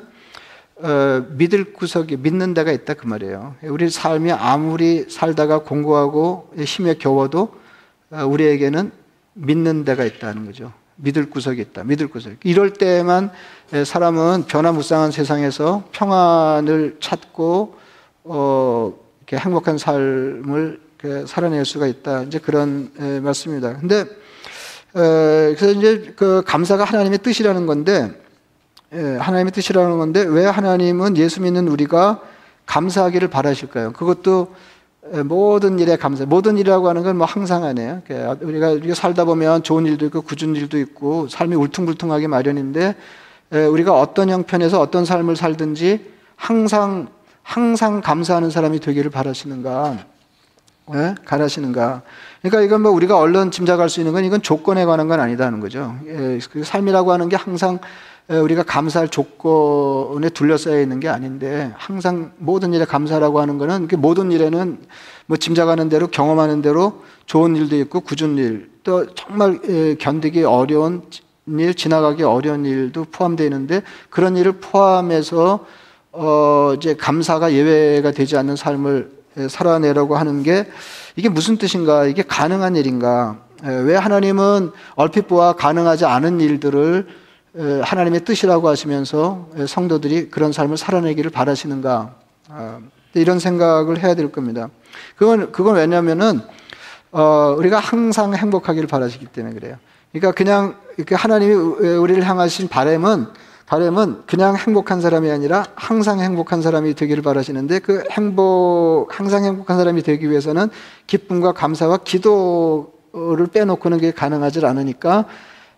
어, 0.76 1.24
믿을 1.30 1.72
구석이 1.72 2.16
믿는 2.16 2.54
데가 2.54 2.72
있다 2.72 2.94
그 2.94 3.06
말이에요. 3.06 3.54
우리 3.64 3.90
삶이 3.90 4.32
아무리 4.32 5.06
살다가 5.08 5.58
공고하고 5.58 6.50
힘에 6.58 6.94
겨워도 6.94 7.40
어, 7.42 7.63
우리에게는 8.22 8.92
믿는 9.34 9.84
데가 9.84 10.04
있다는 10.04 10.46
거죠. 10.46 10.72
믿을 10.96 11.28
구석이 11.28 11.60
있다. 11.60 11.82
믿을 11.84 12.06
구석. 12.08 12.34
이럴 12.44 12.72
때만 12.72 13.30
사람은 13.84 14.44
변화무쌍한 14.46 15.10
세상에서 15.10 15.88
평안을 15.92 16.98
찾고 17.00 17.76
어, 18.24 18.94
이렇게 19.20 19.36
행복한 19.36 19.76
삶을 19.76 20.80
살아낼 21.26 21.64
수가 21.64 21.86
있다. 21.86 22.22
이제 22.22 22.38
그런 22.38 22.90
말씀입니다. 23.22 23.76
근데 23.76 24.04
그래서 24.92 25.70
이제 25.72 26.14
그 26.16 26.42
감사가 26.46 26.84
하나님의 26.84 27.18
뜻이라는 27.18 27.66
건데 27.66 28.12
하나님의 28.90 29.52
뜻이라는 29.52 29.98
건데 29.98 30.22
왜 30.22 30.46
하나님은 30.46 31.16
예수 31.16 31.42
믿는 31.42 31.66
우리가 31.68 32.22
감사하기를 32.66 33.28
바라실까요? 33.28 33.92
그것도 33.92 34.54
모든 35.24 35.78
일에 35.78 35.96
감사. 35.96 36.24
모든 36.24 36.56
일이라고 36.56 36.88
하는 36.88 37.02
건 37.02 37.16
뭐 37.16 37.26
항상 37.26 37.64
아니에요. 37.64 38.02
우리가, 38.40 38.70
우리가 38.70 38.94
살다 38.94 39.24
보면 39.24 39.62
좋은 39.62 39.86
일도 39.86 40.06
있고 40.06 40.22
굳은 40.22 40.56
일도 40.56 40.78
있고 40.78 41.28
삶이 41.28 41.54
울퉁불퉁하게 41.56 42.26
마련인데 42.26 42.94
우리가 43.70 43.92
어떤 43.98 44.30
형편에서 44.30 44.80
어떤 44.80 45.04
삶을 45.04 45.36
살든지 45.36 46.12
항상 46.36 47.08
항상 47.42 48.00
감사하는 48.00 48.50
사람이 48.50 48.80
되기를 48.80 49.10
바라시는가? 49.10 49.98
예? 50.94 51.14
가라시는가. 51.24 52.02
그러니까 52.40 52.62
이건 52.62 52.82
뭐 52.82 52.90
우리가 52.90 53.18
얼른 53.18 53.50
짐작할 53.50 53.88
수 53.88 54.00
있는 54.00 54.12
건 54.12 54.24
이건 54.24 54.42
조건에 54.42 54.84
관한 54.86 55.08
건 55.08 55.20
아니다는 55.20 55.60
거죠. 55.60 55.96
예, 56.06 56.38
그 56.50 56.64
삶이라고 56.64 57.12
하는 57.12 57.28
게 57.28 57.36
항상 57.36 57.74
예, 57.74 57.78
우리가 58.28 58.62
감사할 58.62 59.08
조건에 59.08 60.30
둘러싸여 60.30 60.80
있는 60.80 60.98
게 60.98 61.08
아닌데 61.08 61.72
항상 61.76 62.32
모든 62.38 62.72
일에 62.72 62.86
감사라고 62.86 63.38
하는 63.38 63.58
거는 63.58 63.86
그 63.86 63.96
모든 63.96 64.32
일에는 64.32 64.78
뭐 65.26 65.36
짐작하는 65.36 65.90
대로 65.90 66.06
경험하는 66.06 66.62
대로 66.62 67.02
좋은 67.26 67.54
일도 67.54 67.76
있고 67.76 68.00
굳은 68.00 68.38
일, 68.38 68.70
또 68.82 69.12
정말 69.14 69.60
예, 69.68 69.94
견디기 69.96 70.44
어려운 70.44 71.02
일, 71.46 71.74
지나가기 71.74 72.22
어려운 72.22 72.64
일도 72.64 73.06
포함되어 73.12 73.46
있는데 73.46 73.82
그런 74.08 74.36
일을 74.38 74.52
포함해서 74.52 75.66
어 76.12 76.72
이제 76.76 76.94
감사가 76.94 77.52
예외가 77.52 78.10
되지 78.10 78.38
않는 78.38 78.56
삶을 78.56 79.10
살아내라고 79.50 80.16
하는 80.16 80.42
게 80.42 80.66
이게 81.16 81.28
무슨 81.28 81.58
뜻인가? 81.58 82.06
이게 82.06 82.22
가능한 82.22 82.76
일인가? 82.76 83.38
왜 83.62 83.96
하나님은 83.96 84.70
얼핏 84.94 85.26
보아 85.26 85.54
가능하지 85.54 86.04
않은 86.04 86.40
일들을 86.40 87.06
하나님의 87.56 88.24
뜻이라고 88.24 88.68
하시면서 88.68 89.48
성도들이 89.66 90.30
그런 90.30 90.52
삶을 90.52 90.76
살아내기를 90.76 91.30
바라시는가? 91.30 92.14
아, 92.48 92.78
이런 93.14 93.38
생각을 93.38 94.02
해야 94.02 94.14
될 94.14 94.32
겁니다. 94.32 94.68
그건, 95.16 95.52
그건 95.52 95.76
왜냐면은, 95.76 96.40
어, 97.12 97.54
우리가 97.56 97.78
항상 97.78 98.34
행복하기를 98.34 98.88
바라시기 98.88 99.26
때문에 99.26 99.54
그래요. 99.54 99.76
그러니까 100.10 100.32
그냥 100.32 100.76
이렇게 100.96 101.14
하나님이 101.14 101.54
우리를 101.54 102.22
향하신 102.28 102.68
바램은 102.68 103.28
바램은 103.66 104.22
그냥 104.26 104.56
행복한 104.56 105.00
사람이 105.00 105.30
아니라 105.30 105.64
항상 105.74 106.20
행복한 106.20 106.60
사람이 106.60 106.94
되기를 106.94 107.22
바라시는데 107.22 107.78
그 107.78 108.04
행복, 108.10 109.08
항상 109.10 109.44
행복한 109.44 109.78
사람이 109.78 110.02
되기 110.02 110.28
위해서는 110.30 110.68
기쁨과 111.06 111.52
감사와 111.52 111.98
기도를 112.04 113.46
빼놓고는 113.52 113.98
그게 113.98 114.10
가능하지 114.10 114.64
않으니까, 114.66 115.24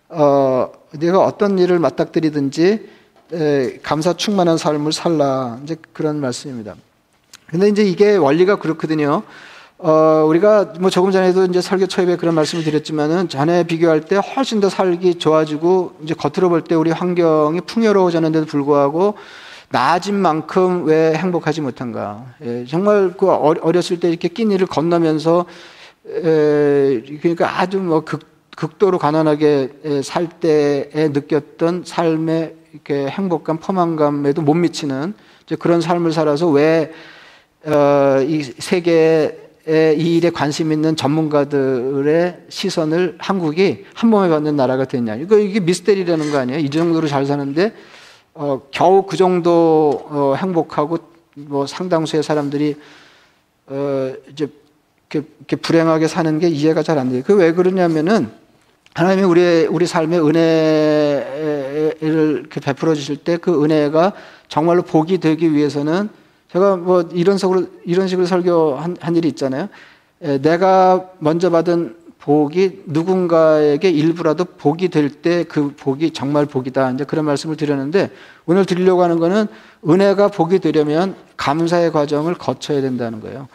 어, 0.09 0.69
내가 0.91 1.19
어떤 1.23 1.59
일을 1.59 1.79
맞닥뜨리든지 1.79 2.87
에, 3.33 3.79
감사 3.83 4.13
충만한 4.13 4.57
삶을 4.57 4.93
살라. 4.93 5.59
이제 5.63 5.75
그런 5.93 6.19
말씀입니다. 6.21 6.75
근데 7.47 7.67
이제 7.67 7.83
이게 7.83 8.15
원리가 8.15 8.57
그렇거든요. 8.57 9.23
어, 9.79 10.25
우리가 10.27 10.73
뭐 10.79 10.89
조금 10.89 11.11
전에도 11.11 11.45
이제 11.45 11.61
설교 11.61 11.87
초입에 11.87 12.15
그런 12.15 12.33
말씀을 12.35 12.63
드렸지만은 12.63 13.29
전에 13.29 13.63
비교할 13.63 14.01
때 14.01 14.15
훨씬 14.15 14.59
더 14.59 14.69
살기 14.69 15.15
좋아지고 15.15 15.97
이제 16.03 16.13
겉으로 16.15 16.49
볼 16.49 16.61
때 16.63 16.73
우리 16.73 16.89
환경이 16.91 17.61
풍요로워졌는데도 17.61 18.47
불구하고 18.47 19.15
나아진 19.69 20.15
만큼 20.15 20.85
왜 20.85 21.13
행복하지 21.13 21.61
못한가? 21.61 22.25
예, 22.41 22.65
정말 22.65 23.13
그 23.17 23.29
어렸을 23.29 23.99
때 23.99 24.09
이렇게 24.09 24.29
끼니를 24.29 24.65
건너면서 24.65 25.45
에, 26.07 27.01
그러니까 27.21 27.59
아주 27.59 27.77
뭐 27.77 27.99
극, 28.01 28.21
극도로 28.57 28.97
가난하게 28.97 30.01
살 30.03 30.27
때에 30.27 31.09
느꼈던 31.09 31.83
삶의 31.85 32.55
이렇게 32.73 33.07
행복감, 33.07 33.59
포만감에도 33.59 34.41
못 34.41 34.55
미치는 34.55 35.13
그런 35.59 35.79
삶을 35.79 36.11
살아서 36.11 36.47
왜이 36.49 36.87
어, 37.65 38.17
세계에 38.57 39.95
이 39.97 40.17
일에 40.17 40.31
관심 40.31 40.71
있는 40.71 40.95
전문가들의 40.95 42.45
시선을 42.49 43.17
한국이 43.19 43.85
한 43.93 44.09
몸에 44.09 44.27
받는 44.27 44.55
나라가 44.55 44.85
됐냐. 44.85 45.15
이거 45.15 45.37
이게 45.37 45.59
미스테리라는 45.59 46.31
거 46.31 46.39
아니에요? 46.39 46.59
이 46.59 46.69
정도로 46.69 47.07
잘 47.07 47.27
사는데 47.27 47.73
어, 48.33 48.61
겨우 48.71 49.05
그 49.05 49.17
정도 49.17 50.03
어, 50.09 50.33
행복하고 50.35 50.97
뭐 51.35 51.67
상당수의 51.67 52.23
사람들이 52.23 52.75
어, 53.67 54.13
이제 54.31 54.47
이렇게, 55.09 55.27
이렇게 55.39 55.55
불행하게 55.57 56.07
사는 56.07 56.39
게 56.39 56.49
이해가 56.49 56.81
잘 56.81 56.97
안 56.97 57.11
돼요. 57.11 57.21
그 57.23 57.33
왜 57.35 57.51
그러냐면은 57.51 58.46
하나님이 58.97 59.27
우리 59.27 59.67
우리 59.69 59.85
삶의 59.85 60.27
은혜를 60.27 61.99
베풀어 62.49 62.95
주실 62.95 63.17
때 63.17 63.37
그 63.37 63.63
은혜가 63.63 64.13
정말로 64.47 64.81
복이 64.81 65.19
되기 65.19 65.53
위해서는 65.53 66.09
제가 66.51 66.77
뭐 66.77 67.07
이런 67.13 67.37
식으로 67.37 67.67
이런 67.85 68.07
식으로 68.07 68.25
설교한 68.25 68.97
한 68.99 69.15
일이 69.15 69.27
있잖아요. 69.27 69.69
내가 70.41 71.11
먼저 71.19 71.51
받은 71.51 71.95
복이 72.17 72.85
누군가에게 72.87 73.91
일부라도 73.91 74.45
복이 74.45 74.89
될 74.89 75.21
때 75.21 75.43
그 75.43 75.75
복이 75.77 76.09
정말 76.09 76.47
복이다. 76.47 76.89
이제 76.89 77.03
그런 77.03 77.25
말씀을 77.25 77.55
드렸는데 77.55 78.09
오늘 78.47 78.65
드리려고 78.65 79.03
하는 79.03 79.19
거는 79.19 79.45
은혜가 79.87 80.29
복이 80.29 80.57
되려면 80.57 81.13
감사의 81.37 81.91
과정을 81.91 82.33
거쳐야 82.33 82.81
된다는 82.81 83.21
거예요. 83.21 83.47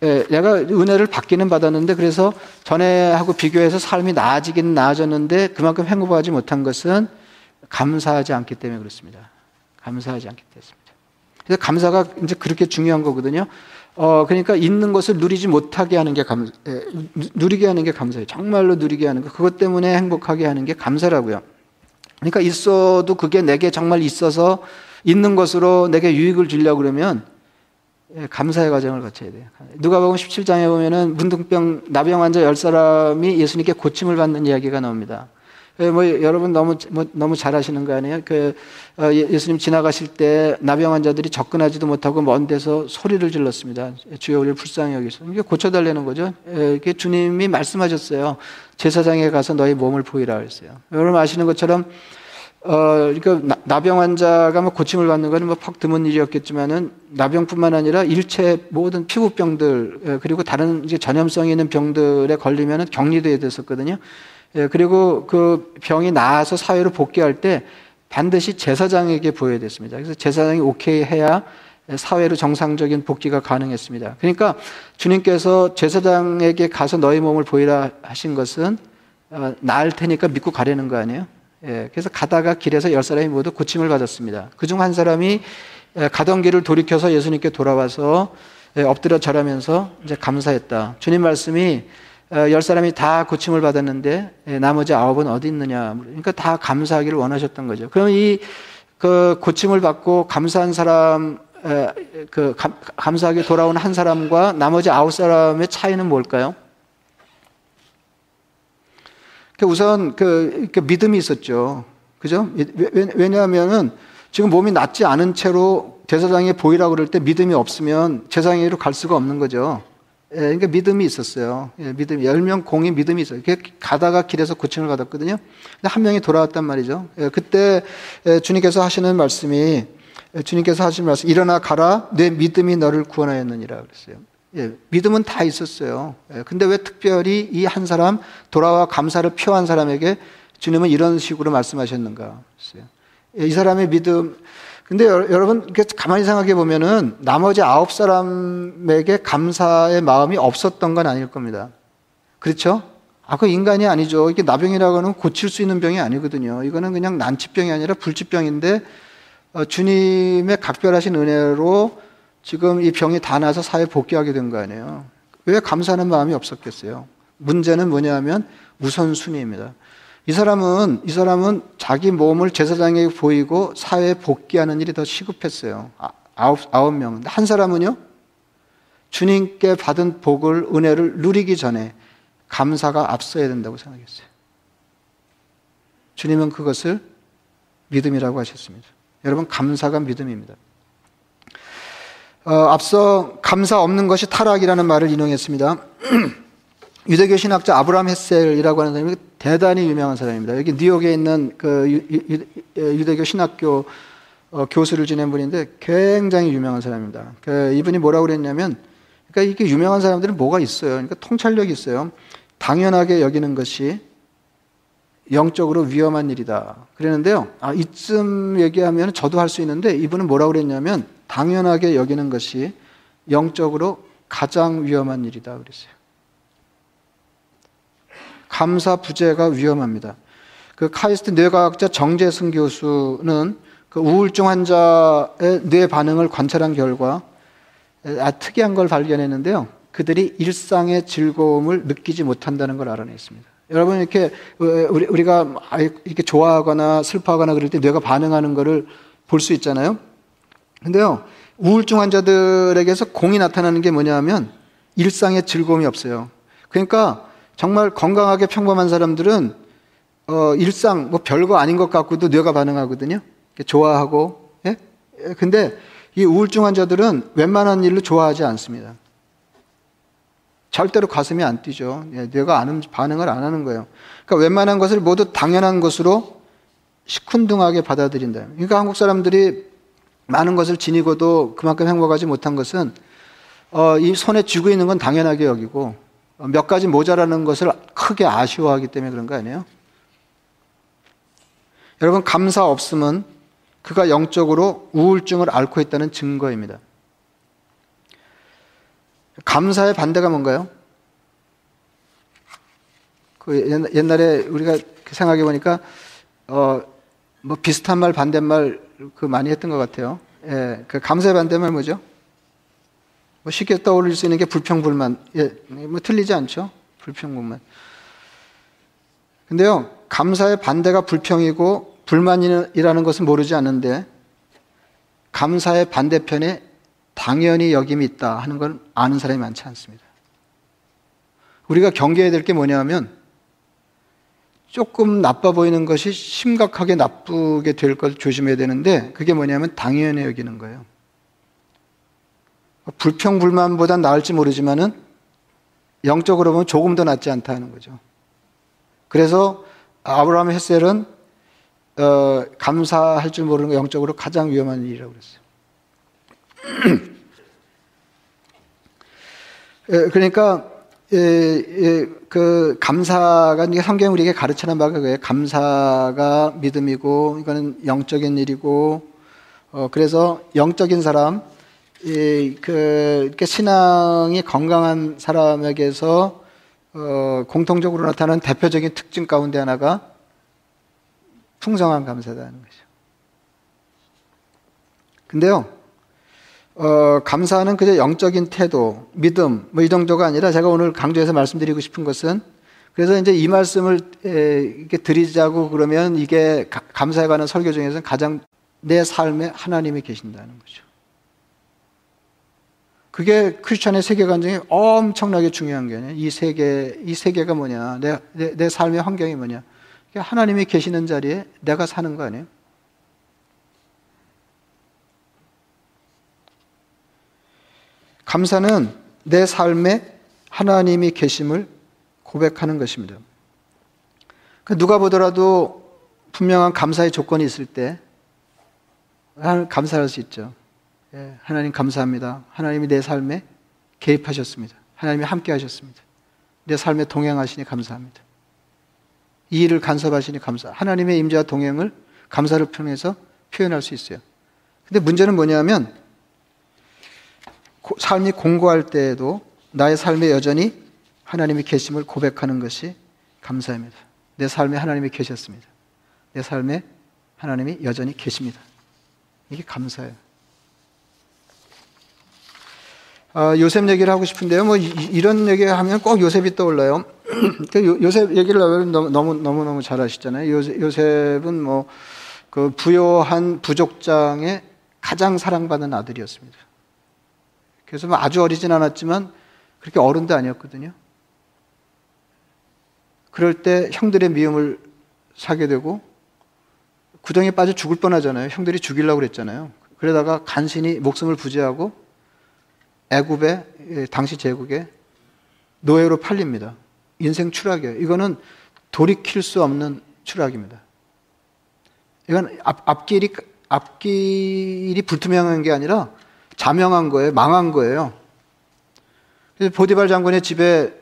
내가 0.00 0.54
은혜를 0.56 1.06
받기는 1.06 1.48
받았는데 1.48 1.94
그래서 1.94 2.32
전에하고 2.64 3.34
비교해서 3.34 3.78
삶이 3.78 4.12
나아지긴 4.12 4.74
나아졌는데 4.74 5.48
그만큼 5.48 5.86
행복하지 5.86 6.30
못한 6.30 6.62
것은 6.62 7.08
감사하지 7.68 8.32
않기 8.32 8.56
때문에 8.56 8.78
그렇습니다. 8.78 9.30
감사하지 9.82 10.28
않기 10.28 10.42
때문입니다. 10.42 10.84
그래서 11.44 11.60
감사가 11.60 12.04
이제 12.22 12.34
그렇게 12.34 12.66
중요한 12.66 13.02
거거든요. 13.02 13.46
어, 13.96 14.24
그러니까 14.26 14.56
있는 14.56 14.92
것을 14.92 15.18
누리지 15.18 15.46
못하게 15.46 15.96
하는 15.96 16.14
게 16.14 16.24
감, 16.24 16.48
에, 16.66 16.80
누리게 17.34 17.66
하는 17.66 17.84
게 17.84 17.92
감사예요. 17.92 18.26
정말로 18.26 18.74
누리게 18.74 19.06
하는 19.06 19.22
거. 19.22 19.30
그것 19.30 19.56
때문에 19.56 19.96
행복하게 19.96 20.46
하는 20.46 20.64
게 20.64 20.74
감사라고요. 20.74 21.42
그러니까 22.18 22.40
있어도 22.40 23.14
그게 23.14 23.42
내게 23.42 23.70
정말 23.70 24.02
있어서 24.02 24.62
있는 25.04 25.36
것으로 25.36 25.88
내게 25.88 26.14
유익을 26.14 26.48
주려고 26.48 26.78
그러면 26.78 27.22
예, 27.22 27.33
감사의 28.30 28.70
과정을 28.70 29.00
거쳐야 29.00 29.32
돼요. 29.32 29.44
누가 29.78 29.98
보면 30.00 30.16
17장에 30.16 30.68
보면은 30.68 31.16
문둥병 31.16 31.82
나병 31.88 32.22
환자 32.22 32.42
열 32.42 32.54
사람이 32.54 33.40
예수님께 33.40 33.72
고침을 33.72 34.16
받는 34.16 34.46
이야기가 34.46 34.80
나옵니다. 34.80 35.28
예, 35.80 35.90
뭐 35.90 36.06
여러분 36.22 36.52
너무 36.52 36.76
뭐 36.90 37.04
너무 37.10 37.34
잘하시는 37.34 37.84
거 37.84 37.94
아니에요? 37.94 38.20
그 38.24 38.54
어, 38.96 39.10
예, 39.12 39.28
예수님 39.28 39.58
지나가실 39.58 40.06
때 40.08 40.56
나병 40.60 40.92
환자들이 40.92 41.30
접근하지도 41.30 41.88
못하고 41.88 42.22
먼 42.22 42.46
데서 42.46 42.86
소리를 42.86 43.28
질렀습니다. 43.32 43.90
주여 44.20 44.38
우리를 44.38 44.54
불쌍히 44.54 44.94
여기서 44.94 45.24
이게 45.32 45.40
고쳐달라는 45.40 46.04
거죠. 46.04 46.32
예, 46.54 46.76
이게 46.76 46.92
주님이 46.92 47.48
말씀하셨어요. 47.48 48.36
제사장에 48.76 49.30
가서 49.30 49.54
너희 49.54 49.74
몸을 49.74 50.04
보이라 50.04 50.36
그랬어요. 50.36 50.76
여러분 50.92 51.20
아시는 51.20 51.46
것처럼 51.46 51.86
어, 52.66 53.12
그러니까 53.14 53.56
나병 53.64 54.00
환자가 54.00 54.62
뭐 54.62 54.72
고침을 54.72 55.06
받는 55.06 55.28
것은 55.28 55.46
뭐퍽 55.46 55.78
드문 55.78 56.06
일이었겠지만은 56.06 56.92
나병뿐만 57.10 57.74
아니라 57.74 58.02
일체 58.02 58.56
모든 58.70 59.06
피부병들 59.06 60.20
그리고 60.22 60.42
다른 60.42 60.82
이제 60.82 60.96
전염성이 60.96 61.50
있는 61.50 61.68
병들에 61.68 62.36
걸리면은 62.36 62.86
격리돼야 62.86 63.38
됐었거든요. 63.38 63.98
예, 64.54 64.68
그리고 64.68 65.26
그 65.26 65.74
병이 65.82 66.12
나아서 66.12 66.56
사회로 66.56 66.90
복귀할 66.90 67.42
때 67.42 67.64
반드시 68.08 68.56
제사장에게 68.56 69.32
보여야 69.32 69.58
됐습니다. 69.58 69.96
그래서 69.98 70.14
제사장이 70.14 70.60
오케이 70.60 71.04
해야 71.04 71.42
사회로 71.94 72.34
정상적인 72.34 73.04
복귀가 73.04 73.40
가능했습니다. 73.40 74.16
그러니까 74.20 74.54
주님께서 74.96 75.74
제사장에게 75.74 76.68
가서 76.68 76.96
너희 76.96 77.20
몸을 77.20 77.44
보이라 77.44 77.90
하신 78.00 78.34
것은 78.34 78.78
어, 79.30 79.54
나을 79.60 79.92
테니까 79.92 80.28
믿고 80.28 80.50
가려는 80.50 80.88
거 80.88 80.96
아니에요? 80.96 81.26
예, 81.66 81.88
그래서 81.92 82.08
가다가 82.08 82.54
길에서 82.54 82.92
열 82.92 83.02
사람이 83.02 83.28
모두 83.28 83.50
고침을 83.50 83.88
받았습니다. 83.88 84.50
그중 84.56 84.80
한 84.80 84.92
사람이 84.92 85.40
가던 86.12 86.42
길을 86.42 86.62
돌이켜서 86.62 87.12
예수님께 87.12 87.50
돌아와서 87.50 88.34
엎드려 88.76 89.18
절하면서 89.18 89.90
이제 90.04 90.16
감사했다. 90.16 90.96
주님 90.98 91.22
말씀이 91.22 91.84
어, 92.30 92.50
열 92.50 92.62
사람이 92.62 92.92
다 92.92 93.24
고침을 93.24 93.60
받았는데 93.60 94.34
예, 94.48 94.58
나머지 94.58 94.94
아홉은 94.94 95.26
어디 95.28 95.48
있느냐. 95.48 95.94
그러니까 96.00 96.32
다 96.32 96.56
감사하기를 96.56 97.16
원하셨던 97.18 97.66
거죠. 97.68 97.88
그럼 97.90 98.10
이 98.10 98.38
그 99.04 99.36
고침을 99.40 99.82
받고 99.82 100.28
감사한 100.28 100.72
사람 100.72 101.38
그 102.30 102.54
감사하게 102.96 103.42
돌아온 103.42 103.76
한 103.76 103.92
사람과 103.92 104.52
나머지 104.52 104.88
아홉 104.88 105.12
사람의 105.12 105.68
차이는 105.68 106.08
뭘까요? 106.08 106.54
그 109.58 109.66
우선 109.66 110.16
그, 110.16 110.68
그 110.72 110.80
믿음이 110.80 111.16
있었죠. 111.18 111.84
그죠? 112.18 112.48
왜냐하면은 113.14 113.92
지금 114.32 114.50
몸이 114.50 114.72
낫지 114.72 115.04
않은 115.04 115.34
채로 115.34 116.00
제사장에 116.06 116.54
보이라고 116.54 116.94
그럴 116.94 117.08
때 117.08 117.20
믿음이 117.20 117.54
없으면 117.54 118.26
제사장으로 118.28 118.78
갈 118.78 118.92
수가 118.94 119.16
없는 119.16 119.38
거죠. 119.38 119.82
예, 120.34 120.38
그러니까 120.38 120.66
믿음이 120.66 121.04
있었어요. 121.04 121.70
예, 121.78 121.92
믿음, 121.92 122.24
열명 122.24 122.64
공이 122.64 122.90
믿음이 122.90 123.22
있어요. 123.22 123.40
가다가 123.78 124.22
길에서 124.22 124.54
고침을 124.54 124.88
받았거든요. 124.88 125.36
근데 125.36 125.88
한 125.88 126.02
명이 126.02 126.20
돌아왔단 126.20 126.64
말이죠. 126.64 127.08
예, 127.18 127.28
그때 127.28 127.82
예, 128.26 128.40
주님께서 128.40 128.82
하시는 128.82 129.14
말씀이 129.14 129.84
예, 130.36 130.42
주님께서 130.42 130.84
하신 130.84 131.04
말씀, 131.04 131.28
일어나 131.28 131.60
가라, 131.60 132.08
내 132.12 132.30
믿음이 132.30 132.76
너를 132.76 133.04
구원하였느니라 133.04 133.82
그랬어요. 133.82 134.16
예, 134.56 134.72
믿음은 134.90 135.24
다 135.24 135.42
있었어요. 135.42 136.14
예, 136.34 136.42
근데 136.42 136.64
왜 136.64 136.76
특별히 136.76 137.48
이 137.52 137.64
한 137.64 137.86
사람, 137.86 138.20
돌아와 138.50 138.86
감사를 138.86 139.28
표한 139.30 139.66
사람에게 139.66 140.18
주님은 140.58 140.90
이런 140.90 141.18
식으로 141.18 141.50
말씀하셨는가? 141.50 142.40
예, 143.38 143.46
이 143.46 143.50
사람의 143.50 143.88
믿음, 143.88 144.36
근데 144.84 145.06
여러분 145.06 145.72
가만히 145.96 146.24
생각해 146.24 146.54
보면은 146.54 147.16
나머지 147.18 147.62
아홉 147.62 147.90
사람에게 147.90 149.18
감사의 149.22 150.02
마음이 150.02 150.36
없었던 150.36 150.94
건 150.94 151.06
아닐 151.06 151.30
겁니다. 151.30 151.70
그렇죠? 152.38 152.82
아, 153.26 153.38
그 153.38 153.46
인간이 153.46 153.86
아니죠. 153.86 154.30
이게 154.30 154.42
나병이라고 154.42 154.98
하는 154.98 155.14
고칠 155.14 155.48
수 155.48 155.62
있는 155.62 155.80
병이 155.80 155.98
아니거든요. 155.98 156.62
이거는 156.62 156.92
그냥 156.92 157.16
난치병이 157.16 157.72
아니라 157.72 157.94
불치병인데 157.94 158.82
어, 159.54 159.64
주님의 159.64 160.58
각별하신 160.60 161.14
은혜로 161.14 162.02
지금 162.44 162.82
이 162.82 162.92
병이 162.92 163.20
다 163.20 163.38
나서 163.38 163.62
사회 163.62 163.86
복귀하게 163.86 164.32
된 164.32 164.50
거 164.50 164.58
아니에요. 164.58 165.04
왜 165.46 165.60
감사하는 165.60 166.08
마음이 166.08 166.34
없었겠어요? 166.34 167.08
문제는 167.38 167.88
뭐냐면 167.90 168.46
우선순위입니다. 168.80 169.74
이 170.26 170.32
사람은 170.32 171.02
이 171.06 171.10
사람은 171.12 171.62
자기 171.78 172.10
몸을 172.10 172.50
제사장에게 172.50 173.14
보이고 173.14 173.72
사회에 173.76 174.14
복귀하는 174.14 174.80
일이 174.80 174.92
더 174.92 175.04
시급했어요. 175.04 175.90
아, 175.98 176.10
아홉 176.34 176.60
아홉 176.70 176.94
명. 176.94 177.20
한 177.24 177.46
사람은요. 177.46 177.96
주님께 179.10 179.76
받은 179.76 180.20
복을 180.20 180.68
은혜를 180.74 181.18
누리기 181.18 181.56
전에 181.56 181.94
감사가 182.48 183.12
앞서야 183.12 183.48
된다고 183.48 183.76
생각했어요. 183.76 184.26
주님은 186.14 186.50
그것을 186.50 187.00
믿음이라고 187.88 188.38
하셨습니다. 188.40 188.86
여러분 189.24 189.46
감사가 189.46 190.00
믿음입니다. 190.00 190.54
어, 192.46 192.52
앞서 192.52 193.38
감사 193.40 193.80
없는 193.80 194.06
것이 194.06 194.28
타락이라는 194.28 194.84
말을 194.84 195.10
인용했습니다. 195.10 195.78
유대교 197.08 197.38
신학자 197.38 197.78
아브라함 197.78 198.08
헤셀이라고 198.10 198.82
하는 198.82 198.92
사람이 198.92 199.16
대단히 199.38 199.88
유명한 199.88 200.16
사람입니다. 200.16 200.58
여기 200.58 200.74
뉴욕에 200.74 201.12
있는 201.12 201.54
그 201.56 202.02
유, 202.76 203.04
대교 203.04 203.24
신학교 203.24 203.86
어, 204.50 204.66
교수를 204.70 205.06
지낸 205.06 205.30
분인데 205.30 205.72
굉장히 205.80 206.52
유명한 206.52 206.82
사람입니다. 206.82 207.32
그 207.40 207.72
이분이 207.74 207.98
뭐라고 207.98 208.26
그랬냐면, 208.26 208.76
그러니까 209.30 209.50
이게 209.50 209.70
유명한 209.70 210.02
사람들은 210.02 210.36
뭐가 210.36 210.60
있어요. 210.60 210.92
그러니까 210.92 211.16
통찰력이 211.16 211.72
있어요. 211.72 212.12
당연하게 212.58 213.22
여기는 213.22 213.54
것이 213.54 214.00
영적으로 215.32 215.80
위험한 215.80 216.30
일이다. 216.30 216.76
그랬는데요. 216.96 217.48
아, 217.60 217.72
이쯤 217.72 218.60
얘기하면 218.60 219.14
저도 219.14 219.40
할 219.40 219.48
수 219.48 219.62
있는데 219.62 219.96
이분은 219.96 220.26
뭐라고 220.26 220.52
그랬냐면 220.52 221.06
당연하게 221.34 221.96
여기는 221.96 222.30
것이 222.30 222.72
영적으로 223.28 224.04
가장 224.28 224.84
위험한 224.84 225.24
일이다. 225.24 225.58
그랬어요. 225.58 225.90
감사 228.48 228.94
부재가 228.94 229.46
위험합니다. 229.46 230.14
그 230.76 230.90
카이스트 230.92 231.30
뇌과학자 231.30 231.88
정재승 231.88 232.52
교수는 232.52 233.58
그 233.88 233.98
우울증 233.98 234.46
환자의 234.46 235.62
뇌 235.64 235.88
반응을 235.88 236.28
관찰한 236.28 236.72
결과 236.74 237.22
아, 238.20 238.30
특이한 238.30 238.74
걸 238.74 238.86
발견했는데요. 238.86 239.66
그들이 239.90 240.36
일상의 240.38 241.04
즐거움을 241.04 241.86
느끼지 241.86 242.22
못한다는 242.22 242.76
걸 242.76 242.88
알아냈습니다. 242.88 243.48
여러분 243.70 243.98
이렇게 243.98 244.30
우리, 244.58 245.06
우리가 245.06 245.54
이렇게 246.04 246.22
좋아하거나 246.22 247.02
슬퍼하거나 247.02 247.54
그럴 247.54 247.70
때 247.70 247.80
뇌가 247.80 247.98
반응하는 247.98 248.54
것을 248.54 248.86
볼수 249.26 249.52
있잖아요. 249.54 249.98
근데요, 250.84 251.24
우울증 251.56 252.00
환자들에게서 252.00 253.06
공이 253.06 253.38
나타나는 253.38 253.80
게 253.80 253.90
뭐냐면 253.90 254.50
일상의 254.96 255.44
즐거움이 255.44 255.86
없어요. 255.86 256.28
그러니까 256.68 257.26
정말 257.56 257.90
건강하게 257.90 258.46
평범한 258.46 258.88
사람들은 258.88 259.54
어, 260.26 260.54
일상 260.56 261.10
뭐 261.10 261.20
별거 261.22 261.56
아닌 261.56 261.76
것 261.76 261.90
같고도 261.90 262.28
뇌가 262.28 262.52
반응하거든요. 262.52 263.20
좋아하고. 263.66 264.50
예? 264.66 264.76
근데 265.38 265.76
이 266.14 266.24
우울증 266.24 266.64
환자들은 266.64 267.30
웬만한 267.34 267.84
일로 267.84 268.00
좋아하지 268.00 268.44
않습니다. 268.44 268.94
절대로 270.70 271.06
가슴이 271.06 271.44
안 271.44 271.62
뛰죠. 271.62 272.04
예, 272.14 272.28
뇌가 272.32 272.58
안, 272.58 272.82
반응을 272.90 273.28
안 273.28 273.44
하는 273.44 273.64
거예요. 273.64 273.86
그러니까 274.26 274.42
웬만한 274.42 274.78
것을 274.78 274.98
모두 275.00 275.32
당연한 275.32 275.80
것으로 275.80 276.40
시큰둥하게 277.06 277.82
받아들인다. 277.82 278.46
그러니까 278.54 278.78
한국 278.78 278.96
사람들이 278.96 279.73
많은 280.26 280.56
것을 280.56 280.76
지니고도 280.76 281.54
그만큼 281.56 281.88
행복하지 281.88 282.26
못한 282.26 282.56
것은 282.56 282.92
어, 283.70 283.98
이 283.98 284.14
손에 284.14 284.42
쥐고 284.42 284.70
있는 284.70 284.86
건 284.86 284.98
당연하게 284.98 285.44
여기고 285.44 285.96
어, 286.38 286.46
몇 286.48 286.66
가지 286.66 286.86
모자라는 286.86 287.44
것을 287.44 287.72
크게 287.94 288.24
아쉬워하기 288.24 288.88
때문에 288.88 289.10
그런 289.10 289.26
거 289.26 289.34
아니에요? 289.34 289.64
여러분 292.02 292.24
감사 292.24 292.64
없음은 292.64 293.24
그가 293.82 294.08
영적으로 294.08 294.88
우울증을 294.92 295.50
앓고 295.50 295.80
있다는 295.80 296.12
증거입니다. 296.12 296.78
감사의 299.44 299.94
반대가 299.94 300.28
뭔가요? 300.28 300.68
그 303.38 303.90
옛날에 303.94 304.38
우리가 304.46 304.78
생각해 305.10 305.42
보니까 305.44 305.80
어 306.46 306.94
뭐 307.46 307.58
비슷한 307.60 307.98
말 307.98 308.14
반대말 308.14 308.80
그 309.14 309.24
많이 309.26 309.50
했던 309.50 309.70
것 309.70 309.78
같아요. 309.78 310.20
예, 310.46 310.84
그 310.88 311.00
감사의 311.00 311.34
반대말 311.34 311.70
뭐죠? 311.72 312.00
뭐 313.42 313.50
쉽게 313.50 313.82
떠올릴 313.82 314.16
수 314.16 314.26
있는 314.26 314.38
게 314.38 314.44
불평불만. 314.44 315.18
예, 315.36 315.54
뭐 315.68 316.00
틀리지 316.00 316.32
않죠? 316.34 316.70
불평불만. 317.00 317.60
근데요, 319.48 319.90
감사의 320.08 320.60
반대가 320.60 321.02
불평이고 321.02 321.98
불만이라는 322.06 323.02
것은 323.02 323.24
모르지 323.24 323.54
않는데 323.54 324.06
감사의 325.32 325.90
반대편에 325.90 326.62
당연히 327.14 327.72
여김이 327.72 328.04
있다 328.04 328.38
하는 328.38 328.58
걸 328.58 328.78
아는 328.94 329.18
사람이 329.18 329.38
많지 329.38 329.62
않습니다. 329.64 330.04
우리가 331.68 331.90
경계해야 331.90 332.30
될 332.30 332.42
게 332.42 332.52
뭐냐면 332.52 333.10
조금 334.74 335.22
나빠 335.22 335.52
보이는 335.52 335.84
것이 335.84 336.10
심각하게 336.10 336.96
나쁘게 336.96 337.74
될 337.74 337.94
걸 337.94 338.16
조심해야 338.16 338.56
되는데 338.56 339.12
그게 339.12 339.32
뭐냐면 339.32 339.72
당연히 339.76 340.24
여기는 340.24 340.58
거예요. 340.58 340.84
불평불만보다 342.98 343.98
나을지 343.98 344.32
모르지만은 344.32 345.00
영적으로 346.04 346.50
보면 346.50 346.66
조금 346.66 346.96
더 346.96 347.04
낫지 347.04 347.30
않다 347.30 347.56
는 347.60 347.70
거죠. 347.70 348.00
그래서 349.06 349.64
아브라함 350.02 350.50
헤셀은 350.50 351.06
어, 351.98 352.44
감사할 352.58 353.30
줄 353.30 353.44
모르는 353.44 353.68
거 353.68 353.76
영적으로 353.76 354.14
가장 354.14 354.50
위험한 354.50 354.84
일이라고 354.86 355.12
그랬어요. 355.12 355.40
예, 359.90 360.08
그러니까 360.10 360.68
예, 361.12 361.18
예, 361.18 362.06
그 362.28 362.78
감사가 362.80 363.66
성경 363.82 364.12
우리에게 364.14 364.32
가르치는 364.32 364.78
바가 364.78 364.94
그거예요. 364.94 365.18
감사가 365.20 366.54
믿음이고 366.60 367.38
이거는 367.40 367.86
영적인 367.86 368.38
일이고 368.38 369.06
어, 369.72 369.88
그래서 369.90 370.40
영적인 370.54 371.02
사람 371.02 371.42
이, 372.04 372.56
그, 372.60 373.24
이렇게 373.26 373.46
신앙이 373.46 374.42
건강한 374.42 375.14
사람에게서 375.18 376.44
어, 376.94 377.44
공통적으로 377.48 378.06
나타나는 378.06 378.40
대표적인 378.40 378.94
특징 378.94 379.26
가운데 379.26 379.58
하나가 379.58 380.12
풍성한 381.60 382.04
감사다는 382.04 382.52
거죠. 382.52 382.84
근데요, 385.26 385.68
어, 386.76 387.20
감사는 387.24 387.76
그저 387.76 387.96
영적인 387.96 388.46
태도, 388.50 389.06
믿음, 389.12 389.68
뭐 389.70 389.84
이 389.84 389.88
정도가 389.88 390.26
아니라 390.26 390.50
제가 390.50 390.68
오늘 390.68 390.92
강조해서 390.92 391.32
말씀드리고 391.32 391.80
싶은 391.80 392.02
것은 392.04 392.40
그래서 392.94 393.16
이제 393.18 393.32
이 393.34 393.48
말씀을 393.48 394.00
에, 394.24 394.60
이렇게 394.78 394.96
드리자고 394.98 395.70
그러면 395.70 396.16
이게 396.16 396.68
가, 396.70 396.80
감사에 396.92 397.26
관한 397.26 397.46
설교 397.46 397.72
중에서는 397.72 398.02
가장 398.02 398.40
내 398.80 399.04
삶에 399.04 399.52
하나님이 399.54 400.00
계신다는 400.02 400.58
거죠. 400.58 400.84
그게 403.10 403.52
크리스천의 403.62 404.02
세계관 404.02 404.40
중에 404.42 404.60
엄청나게 404.68 405.50
중요한 405.50 405.88
게 405.88 405.96
아니에요. 405.96 406.14
이 406.16 406.30
세계, 406.30 406.98
이 407.04 407.14
세계가 407.14 407.54
뭐냐. 407.54 407.98
내, 408.00 408.18
내, 408.32 408.56
내 408.56 408.68
삶의 408.68 409.02
환경이 409.02 409.36
뭐냐. 409.36 409.62
하나님이 410.16 410.64
계시는 410.64 411.06
자리에 411.06 411.44
내가 411.60 411.86
사는 411.86 412.16
거 412.16 412.24
아니에요? 412.24 412.46
감사는 418.34 418.92
내 419.22 419.46
삶에 419.46 420.18
하나님이 420.50 421.12
계심을 421.12 421.68
고백하는 422.24 422.78
것입니다. 422.78 423.14
그 424.64 424.76
누가 424.76 424.98
보더라도 424.98 426.00
분명한 426.32 426.72
감사의 426.72 427.12
조건이 427.12 427.44
있을 427.44 427.64
때 427.64 428.00
감사할 429.68 430.08
수 430.08 430.18
있죠. 430.18 430.52
예, 431.14 431.36
하나님 431.44 431.70
감사합니다. 431.70 432.42
하나님이 432.50 432.88
내 432.88 433.00
삶에 433.00 433.44
개입하셨습니다. 434.00 434.74
하나님이 434.96 435.24
함께 435.24 435.52
하셨습니다. 435.52 436.02
내 436.64 436.76
삶에 436.76 437.04
동행하시니 437.04 437.64
감사합니다. 437.64 438.20
이 439.50 439.62
일을 439.62 439.78
간섭하시니 439.78 440.40
감사. 440.40 440.72
하나님의 440.72 441.20
임재와 441.20 441.44
동행을 441.44 441.92
감사를 442.30 442.66
통해서 442.72 443.14
표현할 443.52 443.80
수 443.80 443.94
있어요. 443.94 444.18
근데 444.88 444.98
문제는 444.98 445.36
뭐냐면 445.36 445.94
삶이 447.98 448.32
공고할 448.32 448.86
때에도 448.86 449.40
나의 449.72 449.96
삶에 449.96 450.30
여전히 450.30 450.82
하나님이 451.24 451.62
계심을 451.62 452.04
고백하는 452.04 452.60
것이 452.60 452.94
감사입니다. 453.40 453.96
내 454.36 454.48
삶에 454.48 454.76
하나님이 454.76 455.10
계셨습니다. 455.10 455.66
내 456.32 456.42
삶에 456.42 456.82
하나님이 457.36 457.78
여전히 457.82 458.16
계십니다. 458.16 458.58
이게 459.50 459.62
감사예요. 459.64 460.12
아, 463.32 463.56
요셉 463.58 463.88
얘기를 463.88 464.12
하고 464.12 464.24
싶은데요. 464.24 464.64
뭐 464.64 464.76
이, 464.76 465.20
런 465.20 465.48
얘기 465.48 465.64
하면 465.64 466.00
꼭 466.00 466.20
요셉이 466.20 466.54
떠올라요. 466.54 467.04
그 467.72 467.84
요셉 468.02 468.36
얘기를 468.36 468.60
너무 468.60 469.10
너무 469.10 469.34
너무 469.34 469.64
너무 469.64 469.82
잘 469.82 470.00
아시잖아요. 470.00 470.50
요셉, 470.50 470.80
요셉은 470.80 471.62
뭐 471.62 471.86
그 472.54 472.70
부요한 472.76 473.60
부족장의 473.62 474.62
가장 475.00 475.38
사랑받는 475.38 475.92
아들이었습니다. 475.92 476.56
그래서 477.86 478.06
뭐 478.06 478.16
아주 478.16 478.42
어리진 478.42 478.72
않았지만 478.72 479.32
그렇게 479.80 480.00
어른도 480.00 480.34
아니었거든요. 480.34 480.92
그럴 483.30 483.62
때 483.62 483.90
형들의 483.92 484.28
미움을 484.30 484.78
사게 485.36 485.66
되고 485.66 486.00
구덩이에 487.20 487.50
빠져 487.52 487.72
죽을 487.72 487.96
뻔하잖아요. 487.96 488.48
형들이 488.50 488.78
죽이려고 488.80 489.20
그랬잖아요. 489.20 489.72
그러다가 489.98 490.44
간신히 490.44 491.00
목숨을 491.00 491.36
부지하고 491.36 491.92
애굽에 493.10 493.64
예, 493.90 494.06
당시 494.06 494.36
제국에 494.36 494.88
노예로 495.80 496.18
팔립니다. 496.18 496.74
인생 497.18 497.50
추락이에요. 497.50 497.96
이거는 498.00 498.36
돌이킬 498.90 499.42
수 499.42 499.62
없는 499.62 500.00
추락입니다. 500.24 500.80
이건 502.28 502.58
앞, 502.64 502.88
앞길이 502.88 503.30
앞길이 503.68 505.02
불투명한 505.02 505.62
게 505.62 505.72
아니라 505.72 506.10
자명한 506.56 507.08
거예요. 507.08 507.32
망한 507.32 507.72
거예요. 507.72 508.12
그래서 509.56 509.72
보디발 509.74 510.08
장군의 510.08 510.42
집에 510.42 510.92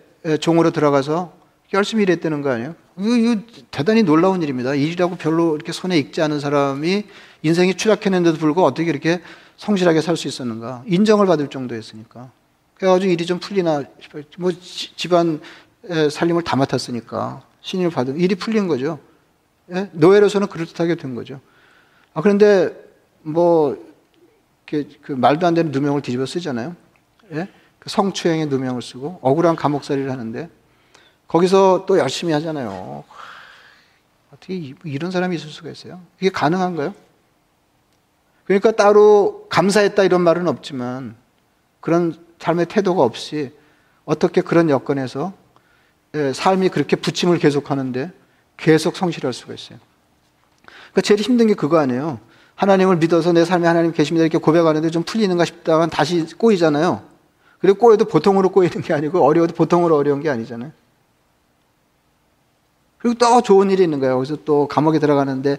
종으로 0.40 0.70
들어가서 0.70 1.32
열심히 1.74 2.02
일했다는 2.02 2.42
거 2.42 2.50
아니에요? 2.50 2.74
이거, 2.98 3.16
이거 3.16 3.40
대단히 3.70 4.02
놀라운 4.02 4.42
일입니다. 4.42 4.74
일이라고 4.74 5.16
별로 5.16 5.54
이렇게 5.54 5.72
손에 5.72 5.96
익지 5.98 6.20
않은 6.20 6.38
사람이 6.40 7.04
인생이 7.42 7.74
추락했는데도 7.74 8.36
불구하고 8.38 8.68
어떻게 8.68 8.90
이렇게 8.90 9.22
성실하게 9.56 10.00
살 10.00 10.16
수 10.16 10.28
있었는가. 10.28 10.82
인정을 10.86 11.26
받을 11.26 11.48
정도였으니까. 11.48 12.30
그래가지고 12.74 13.12
일이 13.12 13.24
좀 13.24 13.38
풀리나 13.38 13.84
싶어요. 14.00 14.22
뭐 14.38 14.50
집안 14.60 15.40
살림을 16.10 16.42
다 16.42 16.56
맡았으니까 16.56 17.42
신임을 17.62 17.90
받은 17.90 18.18
일이 18.18 18.34
풀린 18.34 18.68
거죠. 18.68 18.98
예? 19.72 19.88
노예로서는 19.92 20.48
그럴듯하게 20.48 20.96
된 20.96 21.14
거죠. 21.14 21.40
아, 22.12 22.20
그런데 22.20 22.76
뭐, 23.22 23.76
그, 24.72 24.88
그 25.02 25.12
말도 25.12 25.46
안 25.46 25.52
되는 25.52 25.70
누명을 25.70 26.00
뒤집어 26.00 26.24
쓰잖아요. 26.24 26.74
예? 27.32 27.46
그 27.78 27.90
성추행의 27.90 28.46
누명을 28.46 28.80
쓰고 28.80 29.18
억울한 29.20 29.54
감옥살이를 29.54 30.10
하는데 30.10 30.48
거기서 31.28 31.84
또 31.86 31.98
열심히 31.98 32.32
하잖아요. 32.32 33.04
어떻게 34.32 34.74
이런 34.84 35.10
사람이 35.10 35.36
있을 35.36 35.50
수가 35.50 35.68
있어요? 35.68 36.00
이게 36.20 36.30
가능한가요? 36.30 36.94
그러니까 38.44 38.72
따로 38.72 39.46
감사했다 39.50 40.04
이런 40.04 40.22
말은 40.22 40.48
없지만 40.48 41.16
그런 41.80 42.16
삶의 42.38 42.66
태도가 42.66 43.02
없이 43.02 43.52
어떻게 44.06 44.40
그런 44.40 44.70
여건에서 44.70 45.34
예, 46.14 46.32
삶이 46.32 46.70
그렇게 46.70 46.96
부침을 46.96 47.38
계속하는데 47.38 48.10
계속 48.56 48.96
성실할 48.96 49.34
수가 49.34 49.52
있어요. 49.52 49.78
그러니까 50.64 51.02
제일 51.02 51.20
힘든 51.20 51.46
게 51.48 51.54
그거 51.54 51.78
아니에요. 51.78 52.20
하나님을 52.62 52.98
믿어서 52.98 53.32
내 53.32 53.44
삶에 53.44 53.66
하나님 53.66 53.90
계십니다 53.90 54.22
이렇게 54.22 54.38
고백하는데 54.38 54.88
좀 54.90 55.02
풀리는가 55.02 55.44
싶다가 55.44 55.84
다시 55.88 56.24
꼬이잖아요. 56.38 57.02
그리고 57.58 57.78
꼬여도 57.78 58.04
보통으로 58.04 58.50
꼬이는 58.50 58.82
게 58.82 58.94
아니고 58.94 59.24
어려워도 59.24 59.54
보통으로 59.54 59.96
어려운 59.96 60.20
게 60.20 60.30
아니잖아요. 60.30 60.70
그리고 62.98 63.18
또 63.18 63.42
좋은 63.42 63.68
일이 63.72 63.82
있는 63.82 63.98
거예요. 63.98 64.16
그래서 64.16 64.36
또 64.44 64.68
감옥에 64.68 65.00
들어가는데 65.00 65.56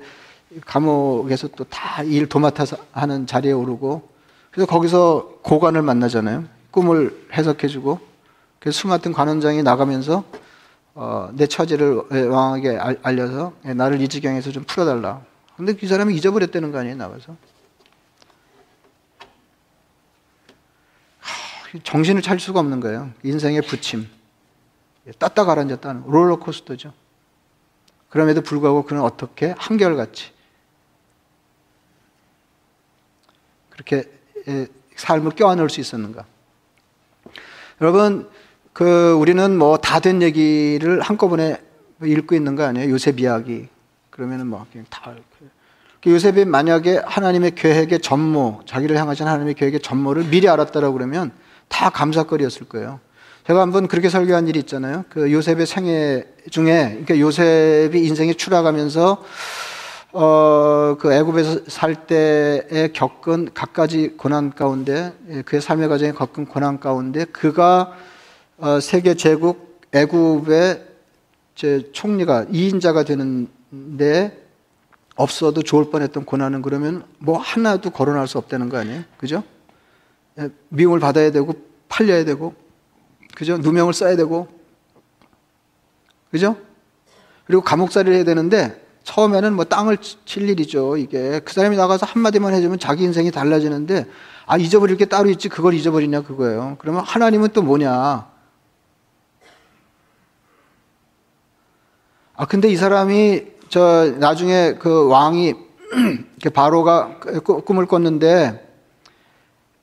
감옥에서 0.65 1.49
또 1.49 1.65
다 1.65 2.03
일 2.03 2.29
도맡아서 2.29 2.77
하는 2.93 3.27
자리에 3.27 3.51
오르고 3.51 4.07
그래서 4.51 4.65
거기서 4.65 5.39
고관을 5.41 5.81
만나잖아요. 5.81 6.45
꿈을 6.71 7.27
해석해주고 7.33 7.99
그래서 8.59 8.79
수 8.79 8.87
맡은 8.87 9.11
관원장이 9.11 9.61
나가면서 9.61 10.23
어, 10.95 11.29
내 11.33 11.47
처지를 11.47 12.29
왕에게 12.29 12.79
알려서 13.03 13.51
나를 13.63 13.99
이 13.99 14.07
지경에서 14.07 14.51
좀 14.51 14.63
풀어달라. 14.63 15.19
근데 15.57 15.73
그 15.73 15.87
사람이 15.87 16.15
잊어버렸다는 16.15 16.71
거 16.71 16.79
아니에요, 16.79 16.95
나가서. 16.97 17.35
정신을 21.83 22.21
차릴 22.21 22.39
수가 22.39 22.59
없는 22.59 22.79
거예요. 22.79 23.11
인생의 23.23 23.63
부침. 23.63 24.07
떴다 25.19 25.43
가라앉았다는 25.45 26.03
롤러코스터죠. 26.05 26.93
그럼에도 28.09 28.41
불구하고 28.41 28.83
그는 28.83 29.01
어떻게 29.01 29.55
한결같이 29.57 30.31
그렇게 33.71 34.03
삶을 34.95 35.31
껴안을 35.31 35.69
수 35.71 35.81
있었는가? 35.81 36.25
여러분, 37.81 38.29
그 38.71 39.13
우리는 39.13 39.57
뭐 39.57 39.77
다 39.77 39.99
된 39.99 40.21
얘기를 40.21 41.01
한꺼번에 41.01 41.57
읽고 42.03 42.35
있는 42.35 42.55
거 42.55 42.63
아니에요? 42.63 42.91
요셉 42.91 43.19
이야기. 43.19 43.67
그러면은 44.13 44.45
뭐 44.45 44.63
그냥 44.71 44.85
다그 44.91 45.25
요셉이 46.05 46.45
만약에 46.45 47.01
하나님의 47.03 47.55
계획의 47.55 47.99
전모, 47.99 48.61
자기를 48.67 48.95
향하신 48.95 49.25
하나님의 49.25 49.55
계획의 49.55 49.79
전모를 49.79 50.25
미리 50.25 50.47
알았다라고 50.47 50.93
그러면 50.93 51.31
다 51.67 51.89
감사거리였을 51.89 52.67
거예요. 52.69 52.99
제가 53.47 53.61
한번 53.61 53.87
그렇게 53.87 54.09
설교한 54.09 54.47
일이 54.47 54.59
있잖아요. 54.59 55.03
그 55.09 55.31
요셉의 55.31 55.65
생애 55.65 56.25
중에, 56.51 56.89
그러니까 56.89 57.19
요셉이 57.19 58.05
인생에 58.05 58.33
추락하면서 58.33 59.23
어, 60.15 60.95
그 60.99 61.11
애굽에서 61.11 61.61
살 61.67 62.05
때에 62.05 62.89
겪은 62.93 63.49
갖가지 63.55 64.09
고난 64.15 64.51
가운데, 64.51 65.11
예, 65.31 65.41
그의 65.41 65.59
삶의 65.59 65.89
과정에 65.89 66.11
겪은 66.11 66.45
고난 66.45 66.79
가운데, 66.79 67.25
그가 67.25 67.93
어, 68.59 68.79
세계 68.79 69.15
제국 69.15 69.81
애굽의 69.91 70.85
제 71.55 71.91
총리가 71.91 72.45
2인자가 72.45 73.07
되는 73.07 73.47
데 73.97 74.39
없어도 75.15 75.63
좋을 75.63 75.89
뻔했던 75.89 76.25
고난은 76.25 76.61
그러면 76.61 77.05
뭐 77.19 77.37
하나도 77.37 77.89
거론할 77.91 78.27
수 78.27 78.37
없다는 78.37 78.69
거 78.69 78.77
아니에요? 78.77 79.03
그죠? 79.17 79.43
예, 80.39 80.49
미움을 80.69 80.99
받아야 80.99 81.31
되고 81.31 81.53
팔려야 81.89 82.25
되고 82.25 82.53
그죠? 83.35 83.57
누명을 83.57 83.93
써야 83.93 84.15
되고 84.15 84.47
그죠? 86.31 86.57
그리고 87.45 87.61
감옥살이를 87.61 88.15
해야 88.15 88.23
되는데 88.23 88.81
처음에는 89.03 89.53
뭐 89.53 89.65
땅을 89.65 89.97
칠 90.25 90.49
일이죠. 90.49 90.97
이게 90.97 91.39
그 91.41 91.53
사람이 91.53 91.75
나가서 91.75 92.05
한마디만 92.05 92.53
해주면 92.53 92.79
자기 92.79 93.03
인생이 93.03 93.31
달라지는데 93.31 94.07
아 94.45 94.57
잊어버릴 94.57 94.97
게 94.97 95.05
따로 95.05 95.29
있지 95.29 95.49
그걸 95.49 95.73
잊어버리냐 95.73 96.21
그거예요. 96.21 96.77
그러면 96.79 97.03
하나님은 97.03 97.49
또 97.49 97.61
뭐냐? 97.61 98.31
아 102.35 102.45
근데 102.45 102.69
이 102.69 102.75
사람이 102.75 103.52
저 103.73 104.05
나중에 104.19 104.75
그 104.75 105.07
왕이 105.07 105.55
바로가 106.53 107.17
꿈을 107.65 107.87
꿨는데 107.87 108.71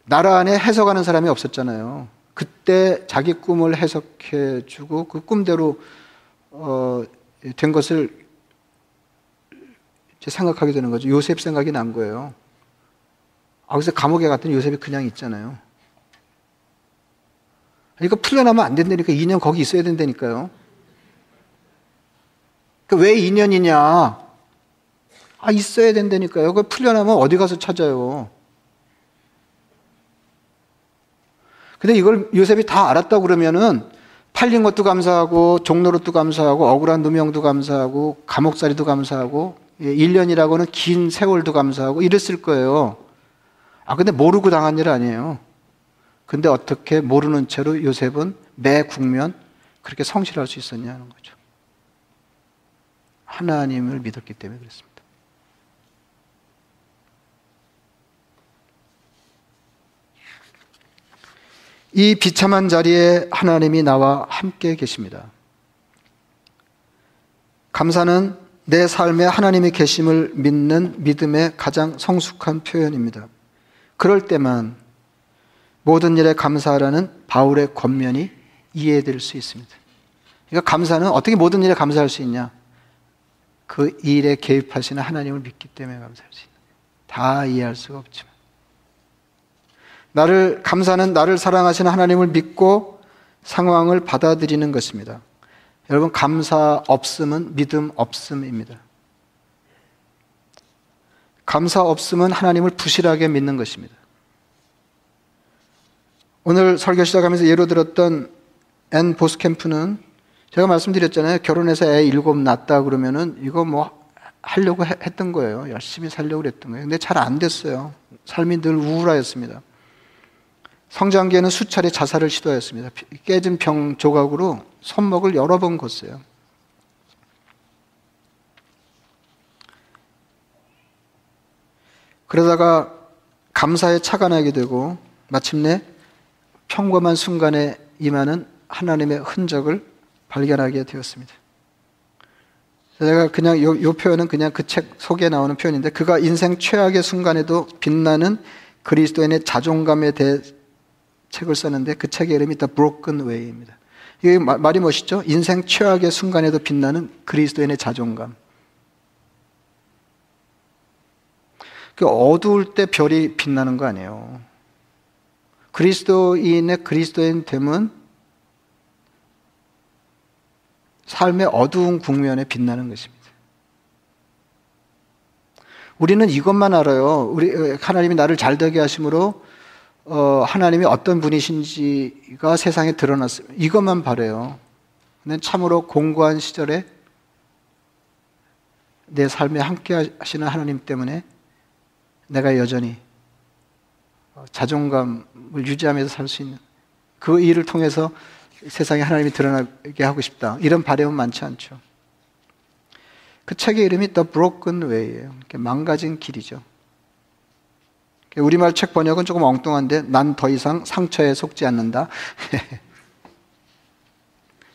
나라 0.04 0.38
안에 0.38 0.56
해석하는 0.56 1.02
사람이 1.02 1.28
없었잖아요. 1.28 2.06
그때 2.32 3.04
자기 3.08 3.32
꿈을 3.32 3.76
해석해 3.76 4.64
주고 4.66 5.08
그 5.08 5.24
꿈대로 5.24 5.80
어, 6.52 7.02
된 7.56 7.72
것을 7.72 8.16
생각하게 10.24 10.70
되는 10.70 10.92
거죠. 10.92 11.08
요셉 11.08 11.40
생각이 11.40 11.72
난 11.72 11.92
거예요. 11.92 12.32
아, 13.66 13.74
그래서 13.74 13.90
감옥에 13.90 14.28
갔더니 14.28 14.54
요셉이 14.54 14.76
그냥 14.76 15.04
있잖아요. 15.06 15.58
그러니까 17.96 18.14
풀려나면 18.22 18.64
안 18.64 18.76
된다니까 18.76 19.12
2년 19.12 19.40
거기 19.40 19.62
있어야 19.62 19.82
된다니까요. 19.82 20.59
그러니까 22.90 22.96
왜 22.96 23.14
2년이냐? 23.14 24.18
아, 25.38 25.52
있어야 25.52 25.92
된다니까요. 25.92 26.52
그 26.52 26.64
풀려나면 26.64 27.16
어디 27.16 27.36
가서 27.36 27.56
찾아요? 27.56 28.28
근데 31.78 31.94
이걸 31.94 32.28
요셉이 32.34 32.66
다 32.66 32.90
알았다 32.90 33.20
그러면은 33.20 33.84
팔린 34.32 34.62
것도 34.62 34.82
감사하고 34.82 35.60
종로릇도 35.60 36.12
감사하고 36.12 36.66
억울한 36.68 37.02
누명도 37.02 37.42
감사하고 37.42 38.22
감옥살이도 38.26 38.84
감사하고 38.84 39.56
1년이라고는 39.80 40.66
예, 40.66 40.70
긴 40.70 41.10
세월도 41.10 41.52
감사하고 41.52 42.02
이랬을 42.02 42.42
거예요. 42.42 42.98
아 43.86 43.96
근데 43.96 44.12
모르고 44.12 44.50
당한 44.50 44.78
일 44.78 44.88
아니에요. 44.88 45.38
근데 46.26 46.48
어떻게 46.48 47.00
모르는 47.00 47.48
채로 47.48 47.82
요셉은 47.82 48.34
매 48.56 48.82
국면 48.82 49.34
그렇게 49.80 50.04
성실할 50.04 50.46
수 50.46 50.58
있었냐는 50.58 51.08
거죠. 51.08 51.39
하나님을 53.30 54.00
믿었기 54.00 54.34
때문에 54.34 54.58
그렇습니다. 54.58 54.90
이 61.92 62.14
비참한 62.16 62.68
자리에 62.68 63.28
하나님이 63.30 63.82
나와 63.82 64.26
함께 64.28 64.74
계십니다. 64.76 65.30
감사는 67.72 68.36
내 68.64 68.86
삶에 68.86 69.24
하나님이 69.24 69.70
계심을 69.70 70.32
믿는 70.34 71.02
믿음의 71.02 71.54
가장 71.56 71.98
성숙한 71.98 72.60
표현입니다. 72.60 73.28
그럴 73.96 74.26
때만 74.26 74.76
모든 75.82 76.16
일에 76.16 76.34
감사하라는 76.34 77.10
바울의 77.26 77.74
권면이 77.74 78.30
이해될 78.74 79.18
수 79.18 79.36
있습니다. 79.36 79.70
그러니까 80.48 80.70
감사는 80.70 81.08
어떻게 81.08 81.36
모든 81.36 81.62
일에 81.62 81.74
감사할 81.74 82.08
수 82.08 82.22
있냐? 82.22 82.50
그 83.70 83.96
일에 84.02 84.34
개입하시는 84.34 85.00
하나님을 85.00 85.42
믿기 85.42 85.68
때문에 85.68 86.00
감사할 86.00 86.28
수 86.32 86.40
있는 86.40 86.58
다 87.06 87.46
이해할 87.46 87.76
수가 87.76 88.00
없지만 88.00 88.28
나를 90.10 90.64
감사는 90.64 91.12
나를 91.12 91.38
사랑하시는 91.38 91.88
하나님을 91.88 92.26
믿고 92.26 93.00
상황을 93.44 94.00
받아들이는 94.00 94.72
것입니다. 94.72 95.20
여러분 95.88 96.10
감사 96.10 96.82
없음은 96.88 97.54
믿음 97.54 97.92
없음입니다. 97.94 98.76
감사 101.46 101.80
없음은 101.80 102.32
하나님을 102.32 102.70
부실하게 102.70 103.28
믿는 103.28 103.56
것입니다. 103.56 103.94
오늘 106.42 106.76
설교 106.76 107.04
시작하면서 107.04 107.46
예로 107.46 107.66
들었던 107.66 108.32
앤 108.90 109.14
보스캠프는 109.14 110.02
제가 110.50 110.66
말씀드렸잖아요. 110.66 111.38
결혼해서 111.38 111.86
애 111.92 112.04
일곱 112.04 112.36
낳았다 112.36 112.82
그러면은 112.82 113.38
이거 113.42 113.64
뭐 113.64 114.00
하려고 114.42 114.84
했던 114.84 115.32
거예요. 115.32 115.70
열심히 115.70 116.10
살려고 116.10 116.42
그랬던 116.42 116.72
거예요. 116.72 116.84
근데 116.84 116.98
잘 116.98 117.18
안 117.18 117.38
됐어요. 117.38 117.94
삶이 118.24 118.60
늘 118.60 118.74
우울하였습니다. 118.74 119.62
성장기에는 120.88 121.50
수차례 121.50 121.88
자살을 121.90 122.30
시도했습니다. 122.30 122.90
깨진 123.24 123.58
병 123.58 123.96
조각으로 123.96 124.64
손목을 124.80 125.36
여러 125.36 125.58
번 125.58 125.78
걷어요. 125.78 126.20
그러다가 132.26 132.92
감사에 133.52 134.00
나게 134.28 134.50
되고 134.50 134.98
마침내 135.28 135.82
평범한 136.66 137.14
순간에 137.14 137.76
임하는 138.00 138.46
하나님의 138.68 139.18
흔적을 139.18 139.89
발견하게 140.30 140.84
되었습니다. 140.84 141.34
제가 142.98 143.28
그냥 143.30 143.62
요, 143.62 143.80
요 143.82 143.92
표현은 143.92 144.28
그냥 144.28 144.52
그 144.52 144.62
책 144.62 144.94
속에 144.98 145.28
나오는 145.28 145.54
표현인데 145.56 145.90
그가 145.90 146.18
인생 146.18 146.58
최악의 146.58 147.02
순간에도 147.02 147.66
빛나는 147.80 148.38
그리스도인의 148.82 149.44
자존감에 149.44 150.12
대해 150.12 150.38
책을 151.30 151.54
썼는데 151.54 151.94
그 151.94 152.08
책의 152.08 152.36
이름이 152.36 152.56
The 152.56 152.74
Broken 152.74 153.28
Way입니다. 153.28 153.78
이게 154.22 154.38
말이 154.38 154.80
멋있죠? 154.80 155.22
인생 155.26 155.64
최악의 155.64 156.10
순간에도 156.10 156.58
빛나는 156.58 157.10
그리스도인의 157.24 157.76
자존감. 157.78 158.34
그 161.96 162.06
어두울 162.06 162.74
때 162.74 162.86
별이 162.86 163.36
빛나는 163.36 163.76
거 163.76 163.86
아니에요. 163.86 164.40
그리스도인의 165.72 166.78
그리스도인 166.78 167.44
됨은 167.44 167.99
삶의 171.10 171.50
어두운 171.52 171.98
국면에 171.98 172.44
빛나는 172.44 172.88
것입니다. 172.88 173.24
우리는 175.98 176.30
이것만 176.30 176.72
알아요. 176.72 177.28
우리 177.32 177.74
하나님이 177.74 178.14
나를 178.14 178.36
잘 178.36 178.56
되게 178.56 178.78
하심으로 178.78 179.44
어, 180.04 180.44
하나님이 180.46 180.84
어떤 180.84 181.20
분이신지가 181.20 182.56
세상에 182.56 182.92
드러났습니다. 182.92 183.56
이것만 183.58 184.04
바래요. 184.04 184.56
근데 185.24 185.38
참으로 185.38 185.88
공고한 185.88 186.38
시절에 186.38 186.86
내 189.06 189.26
삶에 189.26 189.58
함께 189.58 190.12
하시는 190.16 190.46
하나님 190.46 190.78
때문에 190.86 191.24
내가 192.28 192.56
여전히 192.56 192.96
자존감을 194.52 195.24
유지하면서 195.66 196.14
살 196.14 196.28
수 196.28 196.42
있는 196.42 196.56
그 197.18 197.40
일을 197.40 197.64
통해서 197.64 198.12
세상에 198.68 199.02
하나님이 199.02 199.30
드러나게 199.30 200.04
하고 200.04 200.20
싶다. 200.20 200.58
이런 200.60 200.82
바램은 200.82 201.14
많지 201.14 201.44
않죠. 201.44 201.80
그 203.44 203.54
책의 203.54 203.84
이름이 203.86 204.08
The 204.08 204.28
Broken 204.28 204.82
Way예요. 204.90 205.34
망가진 205.54 206.18
길이죠. 206.18 206.62
우리말 208.36 208.74
책 208.74 208.92
번역은 208.92 209.24
조금 209.24 209.42
엉뚱한데 209.42 210.02
난 210.02 210.36
더 210.36 210.48
이상 210.48 210.84
상처에 210.84 211.34
속지 211.34 211.66
않는다. 211.66 212.08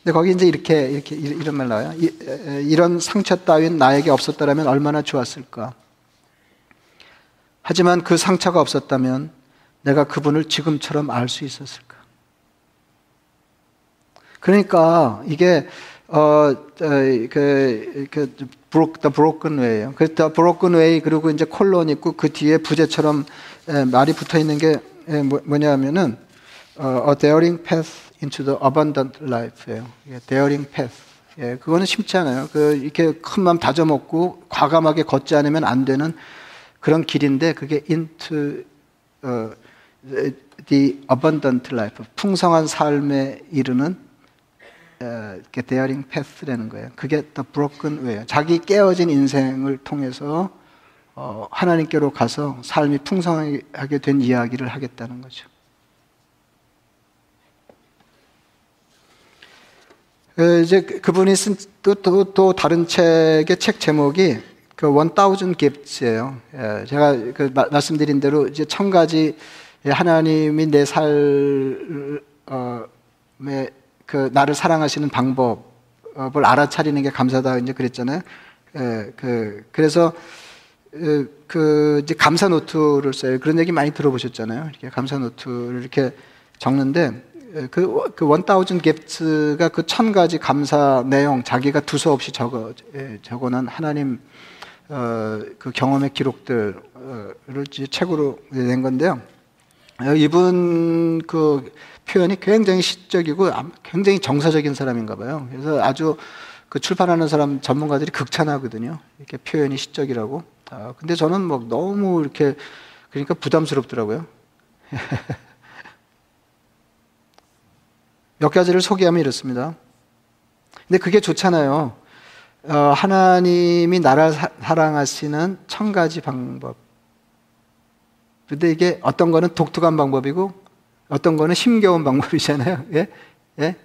근데 0.04 0.12
거기 0.12 0.32
이제 0.32 0.46
이렇게 0.46 0.90
이렇게 0.90 1.16
이런 1.16 1.56
말 1.56 1.68
나와요. 1.70 1.94
이런 2.64 3.00
상처 3.00 3.36
따윈 3.38 3.78
나에게 3.78 4.10
없었더라면 4.10 4.68
얼마나 4.68 5.02
좋았을까. 5.02 5.74
하지만 7.62 8.04
그 8.04 8.18
상처가 8.18 8.60
없었다면 8.62 9.32
내가 9.84 10.04
그분을 10.04 10.46
지금처럼 10.46 11.10
알 11.10 11.30
수 11.30 11.46
있었을까? 11.46 11.85
그러니까 14.46 15.24
이게 15.26 15.68
어그 16.06 17.30
그 17.32 18.36
broke 18.70 19.02
the 19.02 19.12
broken 19.12 19.58
way예요. 19.58 19.94
그 19.96 20.14
the 20.14 20.32
broken 20.32 20.76
way 20.76 21.02
그리고 21.02 21.32
이제 21.32 21.46
콜론 21.46 21.90
있고 21.90 22.12
그 22.12 22.32
뒤에 22.32 22.60
부제처럼 22.60 23.26
에, 23.70 23.86
말이 23.86 24.14
붙어 24.14 24.38
있는 24.38 24.60
게 24.60 24.80
에, 25.08 25.24
뭐, 25.24 25.42
뭐냐면은 25.46 26.18
어, 26.78 27.08
a 27.10 27.16
daring 27.16 27.64
path 27.64 27.90
into 28.22 28.46
the 28.46 28.56
abundant 28.64 29.18
life예요. 29.20 29.88
예, 30.12 30.20
daring. 30.28 30.70
예, 31.40 31.56
그거는 31.56 31.88
쉽지 31.88 32.16
않아요. 32.18 32.48
그 32.54 32.76
이렇게 32.76 33.14
큰 33.14 33.42
마음 33.42 33.58
다져먹고 33.58 34.44
과감하게 34.48 35.04
걷지 35.04 35.36
않으면 35.36 35.64
안 35.64 35.86
되는 35.86 36.14
그런 36.80 37.04
길인데 37.04 37.54
그게 37.54 37.82
into 37.90 38.64
어, 39.24 39.50
the 40.68 41.02
abundant 41.12 41.74
life, 41.74 42.06
풍성한 42.16 42.68
삶에 42.68 43.40
이르는 43.52 44.05
어, 45.02 45.40
daring 45.68 46.08
path라는 46.10 46.70
거예요. 46.70 46.90
그게 46.96 47.22
the 47.22 47.46
broken 47.52 48.00
way예요. 48.00 48.26
자기 48.26 48.60
깨어진 48.60 49.10
인생을 49.10 49.78
통해서 49.80 50.50
어, 51.16 51.48
하나님께로 51.52 52.12
가서 52.12 52.58
삶이 52.64 53.00
풍성하게 53.00 53.98
된 54.00 54.22
이야기를 54.22 54.68
하겠다는 54.68 55.22
거죠. 55.22 55.48
그 60.36 60.62
이제 60.62 60.82
그분이 60.82 61.34
쓴또또또 61.34 62.52
다른 62.54 62.86
책의 62.86 63.58
책 63.58 63.80
제목이 63.80 64.40
그 64.76 64.92
원다우즌 64.92 65.56
깁스예요. 65.56 66.36
예, 66.54 66.84
제가 66.86 67.14
그 67.34 67.54
말씀드린 67.72 68.20
대로 68.20 68.46
이제 68.48 68.66
천 68.66 68.90
가지 68.90 69.38
하나님이 69.86 70.66
내 70.68 70.84
삶에 70.84 72.20
그 74.06 74.30
나를 74.34 74.54
사랑하시는 74.56 75.10
방법을 75.10 76.46
알아차리는 76.46 77.02
게 77.02 77.10
감사다 77.10 77.58
이제 77.58 77.74
그랬잖아요. 77.74 78.22
예, 78.78 79.12
그 79.16 79.64
그래서 79.72 80.14
그 81.48 82.00
이제 82.04 82.14
감사 82.14 82.48
노트를 82.48 83.14
써요. 83.14 83.40
그런 83.40 83.60
얘기 83.60 83.72
많이 83.72 83.92
들어보셨잖아요. 83.92 84.70
이렇게 84.70 84.90
감사 84.90 85.18
노트를 85.18 85.82
이렇게 85.82 86.12
적는데 86.58 87.22
그, 87.72 88.12
그 88.16 88.26
원다우즌 88.28 88.80
깁스가 88.80 89.70
그 89.70 89.84
천 89.84 90.12
가지 90.12 90.38
감사 90.38 91.04
내용 91.08 91.44
자기가 91.44 91.82
두서없이 91.82 92.32
적어 92.32 92.74
적어놓은 93.22 93.68
하나님 93.68 94.20
어, 94.90 95.40
그 95.58 95.72
경험의 95.72 96.12
기록들을 96.14 96.76
책으로 97.90 98.40
낸 98.52 98.82
건데요. 98.82 99.22
이분 100.18 101.22
그 101.26 101.72
표현이 102.06 102.40
굉장히 102.40 102.82
시적이고 102.82 103.52
굉장히 103.84 104.20
정서적인 104.20 104.74
사람인가 104.74 105.16
봐요. 105.16 105.48
그래서 105.52 105.84
아주 105.84 106.18
그 106.70 106.80
출판하는 106.80 107.28
사람 107.28 107.62
전문가들이 107.62 108.12
극찬하거든요. 108.12 109.00
이렇게 109.18 109.38
표현이 109.38 109.78
시적이라고. 109.78 110.44
아, 110.72 110.94
근데 110.98 111.16
저는 111.16 111.42
뭐 111.42 111.66
너무 111.68 112.22
이렇게 112.22 112.56
그러니까 113.12 113.34
부담스럽더라고요. 113.34 114.26
몇 118.40 118.50
가지를 118.50 118.82
소개하면 118.82 119.22
이렇습니다. 119.22 119.76
근데 120.88 120.98
그게 120.98 121.20
좋잖아요. 121.20 121.96
어, 122.64 122.74
하나님이 122.74 124.00
나를 124.00 124.34
사, 124.34 124.50
사랑하시는 124.60 125.60
천 125.68 125.92
가지 125.92 126.20
방법. 126.22 126.76
근데 128.48 128.70
이게 128.72 129.00
어떤 129.02 129.32
거는 129.32 129.56
독특한 129.56 129.98
방법이고 129.98 130.65
어떤 131.10 131.38
거는 131.38 131.56
힘겨운 131.56 132.04
방법이잖아요. 132.04 132.86
예? 132.94 133.08
예? 133.60 133.76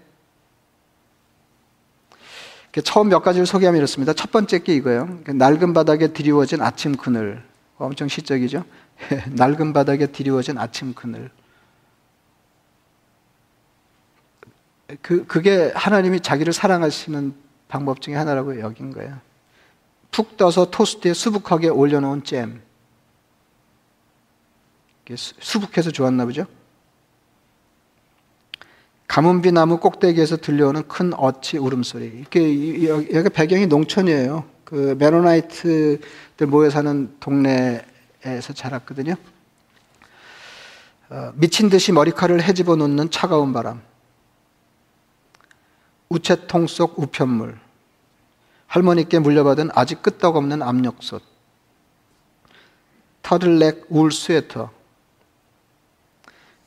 처음 2.85 3.09
몇 3.09 3.21
가지를 3.21 3.47
소개하면 3.47 3.79
이렇습니다. 3.79 4.13
첫 4.13 4.31
번째 4.31 4.61
게 4.61 4.75
이거예요. 4.75 5.21
낡은 5.27 5.73
바닥에 5.73 6.09
드리워진 6.09 6.63
아침 6.63 6.97
그늘. 6.97 7.43
엄청 7.79 8.09
시적이죠? 8.09 8.65
낡은 9.33 9.73
바닥에 9.73 10.07
드리워진 10.07 10.57
아침 10.57 10.95
그늘. 10.95 11.31
그, 15.03 15.27
그게 15.27 15.73
하나님이 15.75 16.21
자기를 16.21 16.53
사랑하시는 16.53 17.35
방법 17.69 18.01
중에 18.01 18.15
하나라고 18.15 18.61
여긴 18.61 18.93
거예요. 18.93 19.19
푹 20.11 20.37
떠서 20.37 20.71
토스트에 20.71 21.15
수북하게 21.15 21.69
올려놓은 21.69 22.25
잼. 22.25 22.63
수북해서 25.17 25.91
좋았나 25.91 26.25
보죠? 26.25 26.47
가문비 29.11 29.51
나무 29.51 29.79
꼭대기에서 29.79 30.37
들려오는 30.37 30.87
큰 30.87 31.13
어치 31.15 31.59
울음소리. 31.59 32.07
이렇게 32.07 33.13
여기 33.13 33.29
배경이 33.29 33.67
농촌이에요. 33.67 34.45
그 34.63 34.95
메로나이트들 35.01 36.47
모여 36.47 36.71
사는 36.71 37.13
동네에서 37.19 38.53
자랐거든요. 38.55 39.17
어, 41.09 41.33
미친 41.35 41.69
듯이 41.71 41.91
머리카락을 41.91 42.41
헤집어 42.41 42.77
놓는 42.77 43.11
차가운 43.11 43.53
바람. 43.53 43.83
우체통 46.09 46.69
속 46.69 46.97
우편물, 46.97 47.59
할머니께 48.69 49.19
물려받은 49.19 49.71
아직 49.75 50.03
끄떡없는 50.03 50.63
압력솥, 50.63 51.21
터들넥 53.23 53.87
울 53.89 54.13
스웨터, 54.13 54.71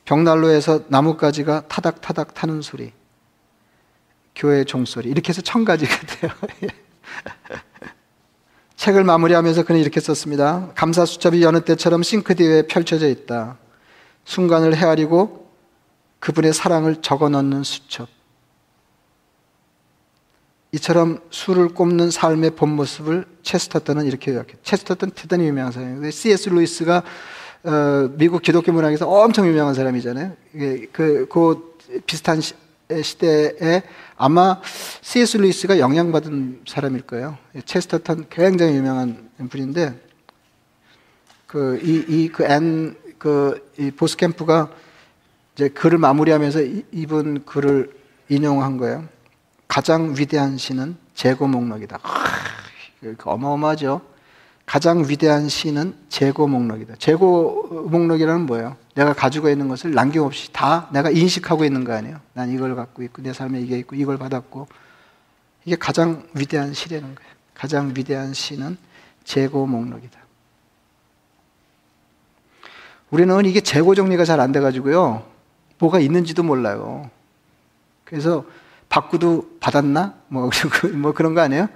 벽난로에서 0.04 0.84
나뭇가지가 0.88 1.68
타닥타닥 1.68 2.34
타는 2.34 2.62
소리, 2.62 2.92
교회 4.34 4.64
종소리, 4.64 5.08
이렇게 5.08 5.30
해서 5.30 5.40
천 5.42 5.64
가지가 5.64 5.94
돼요. 6.06 6.30
책을 8.76 9.04
마무리하면서 9.04 9.64
그는 9.64 9.80
이렇게 9.80 10.00
썼습니다. 10.00 10.70
감사 10.74 11.06
수첩이 11.06 11.42
여느 11.42 11.60
때처럼 11.64 12.02
싱크대에 12.02 12.62
펼쳐져 12.62 13.08
있다. 13.08 13.56
순간을 14.24 14.76
헤아리고 14.76 15.48
그분의 16.18 16.52
사랑을 16.52 17.00
적어 17.00 17.28
넣는 17.28 17.62
수첩. 17.62 18.08
이처럼 20.72 21.20
수를 21.30 21.68
꼽는 21.68 22.10
삶의 22.10 22.56
본 22.56 22.70
모습을 22.70 23.26
체스터턴은 23.42 24.06
이렇게 24.06 24.32
요약해. 24.32 24.54
체스터턴 24.64 25.12
대단히 25.12 25.46
유명한 25.46 25.70
사람이에요. 25.70 26.10
C.S. 26.10 26.48
루이스가 26.48 27.04
어, 27.64 28.10
미국 28.16 28.42
기독교 28.42 28.72
문학에서 28.72 29.08
엄청 29.08 29.46
유명한 29.46 29.74
사람이잖아요. 29.74 30.32
그, 30.92 31.26
그 31.30 31.76
비슷한 32.06 32.40
시, 32.40 32.54
시대에 33.02 33.82
아마 34.16 34.60
C.S. 35.00 35.38
루이스가 35.38 35.78
영향받은 35.78 36.62
사람일 36.66 37.02
거예요. 37.02 37.38
체스터턴 37.64 38.26
굉장히 38.28 38.74
유명한 38.76 39.30
분인데 39.48 39.98
그 41.46 41.78
이 41.82 42.04
이그앤 42.24 42.96
그이 43.18 43.90
보스캠프가 43.96 44.70
이제 45.54 45.68
글을 45.68 45.98
마무리하면서 45.98 46.60
이분 46.92 47.44
글을 47.46 47.90
인용한 48.28 48.76
거예요. 48.76 49.08
가장 49.66 50.14
위대한 50.18 50.58
시는 50.58 50.96
재고 51.14 51.46
목록이다. 51.46 51.98
그 53.00 53.16
어마어마하죠. 53.24 54.02
가장 54.74 55.08
위대한 55.08 55.48
시는 55.48 55.94
재고 56.08 56.48
목록이다. 56.48 56.96
재고 56.98 57.86
목록이라는 57.88 58.44
뭐예요? 58.46 58.76
내가 58.96 59.12
가지고 59.12 59.48
있는 59.48 59.68
것을 59.68 59.92
남김없이 59.92 60.52
다 60.52 60.88
내가 60.92 61.10
인식하고 61.10 61.64
있는 61.64 61.84
거 61.84 61.92
아니에요? 61.92 62.18
난 62.32 62.50
이걸 62.50 62.74
갖고 62.74 63.04
있고 63.04 63.22
내 63.22 63.32
삶에 63.32 63.60
이게 63.60 63.78
있고 63.78 63.94
이걸 63.94 64.18
받았고 64.18 64.66
이게 65.64 65.76
가장 65.76 66.24
위대한 66.34 66.74
시라는 66.74 67.14
거예요. 67.14 67.30
가장 67.54 67.92
위대한 67.96 68.34
시는 68.34 68.76
재고 69.22 69.64
목록이다. 69.64 70.18
우리는 73.12 73.44
이게 73.44 73.60
재고 73.60 73.94
정리가 73.94 74.24
잘 74.24 74.40
안 74.40 74.50
돼가지고요. 74.50 75.24
뭐가 75.78 76.00
있는지도 76.00 76.42
몰라요. 76.42 77.08
그래서 78.04 78.44
받고도 78.88 79.58
받았나? 79.60 80.14
뭐, 80.26 80.50
뭐 80.94 81.12
그런 81.12 81.34
거 81.34 81.42
아니에요? 81.42 81.68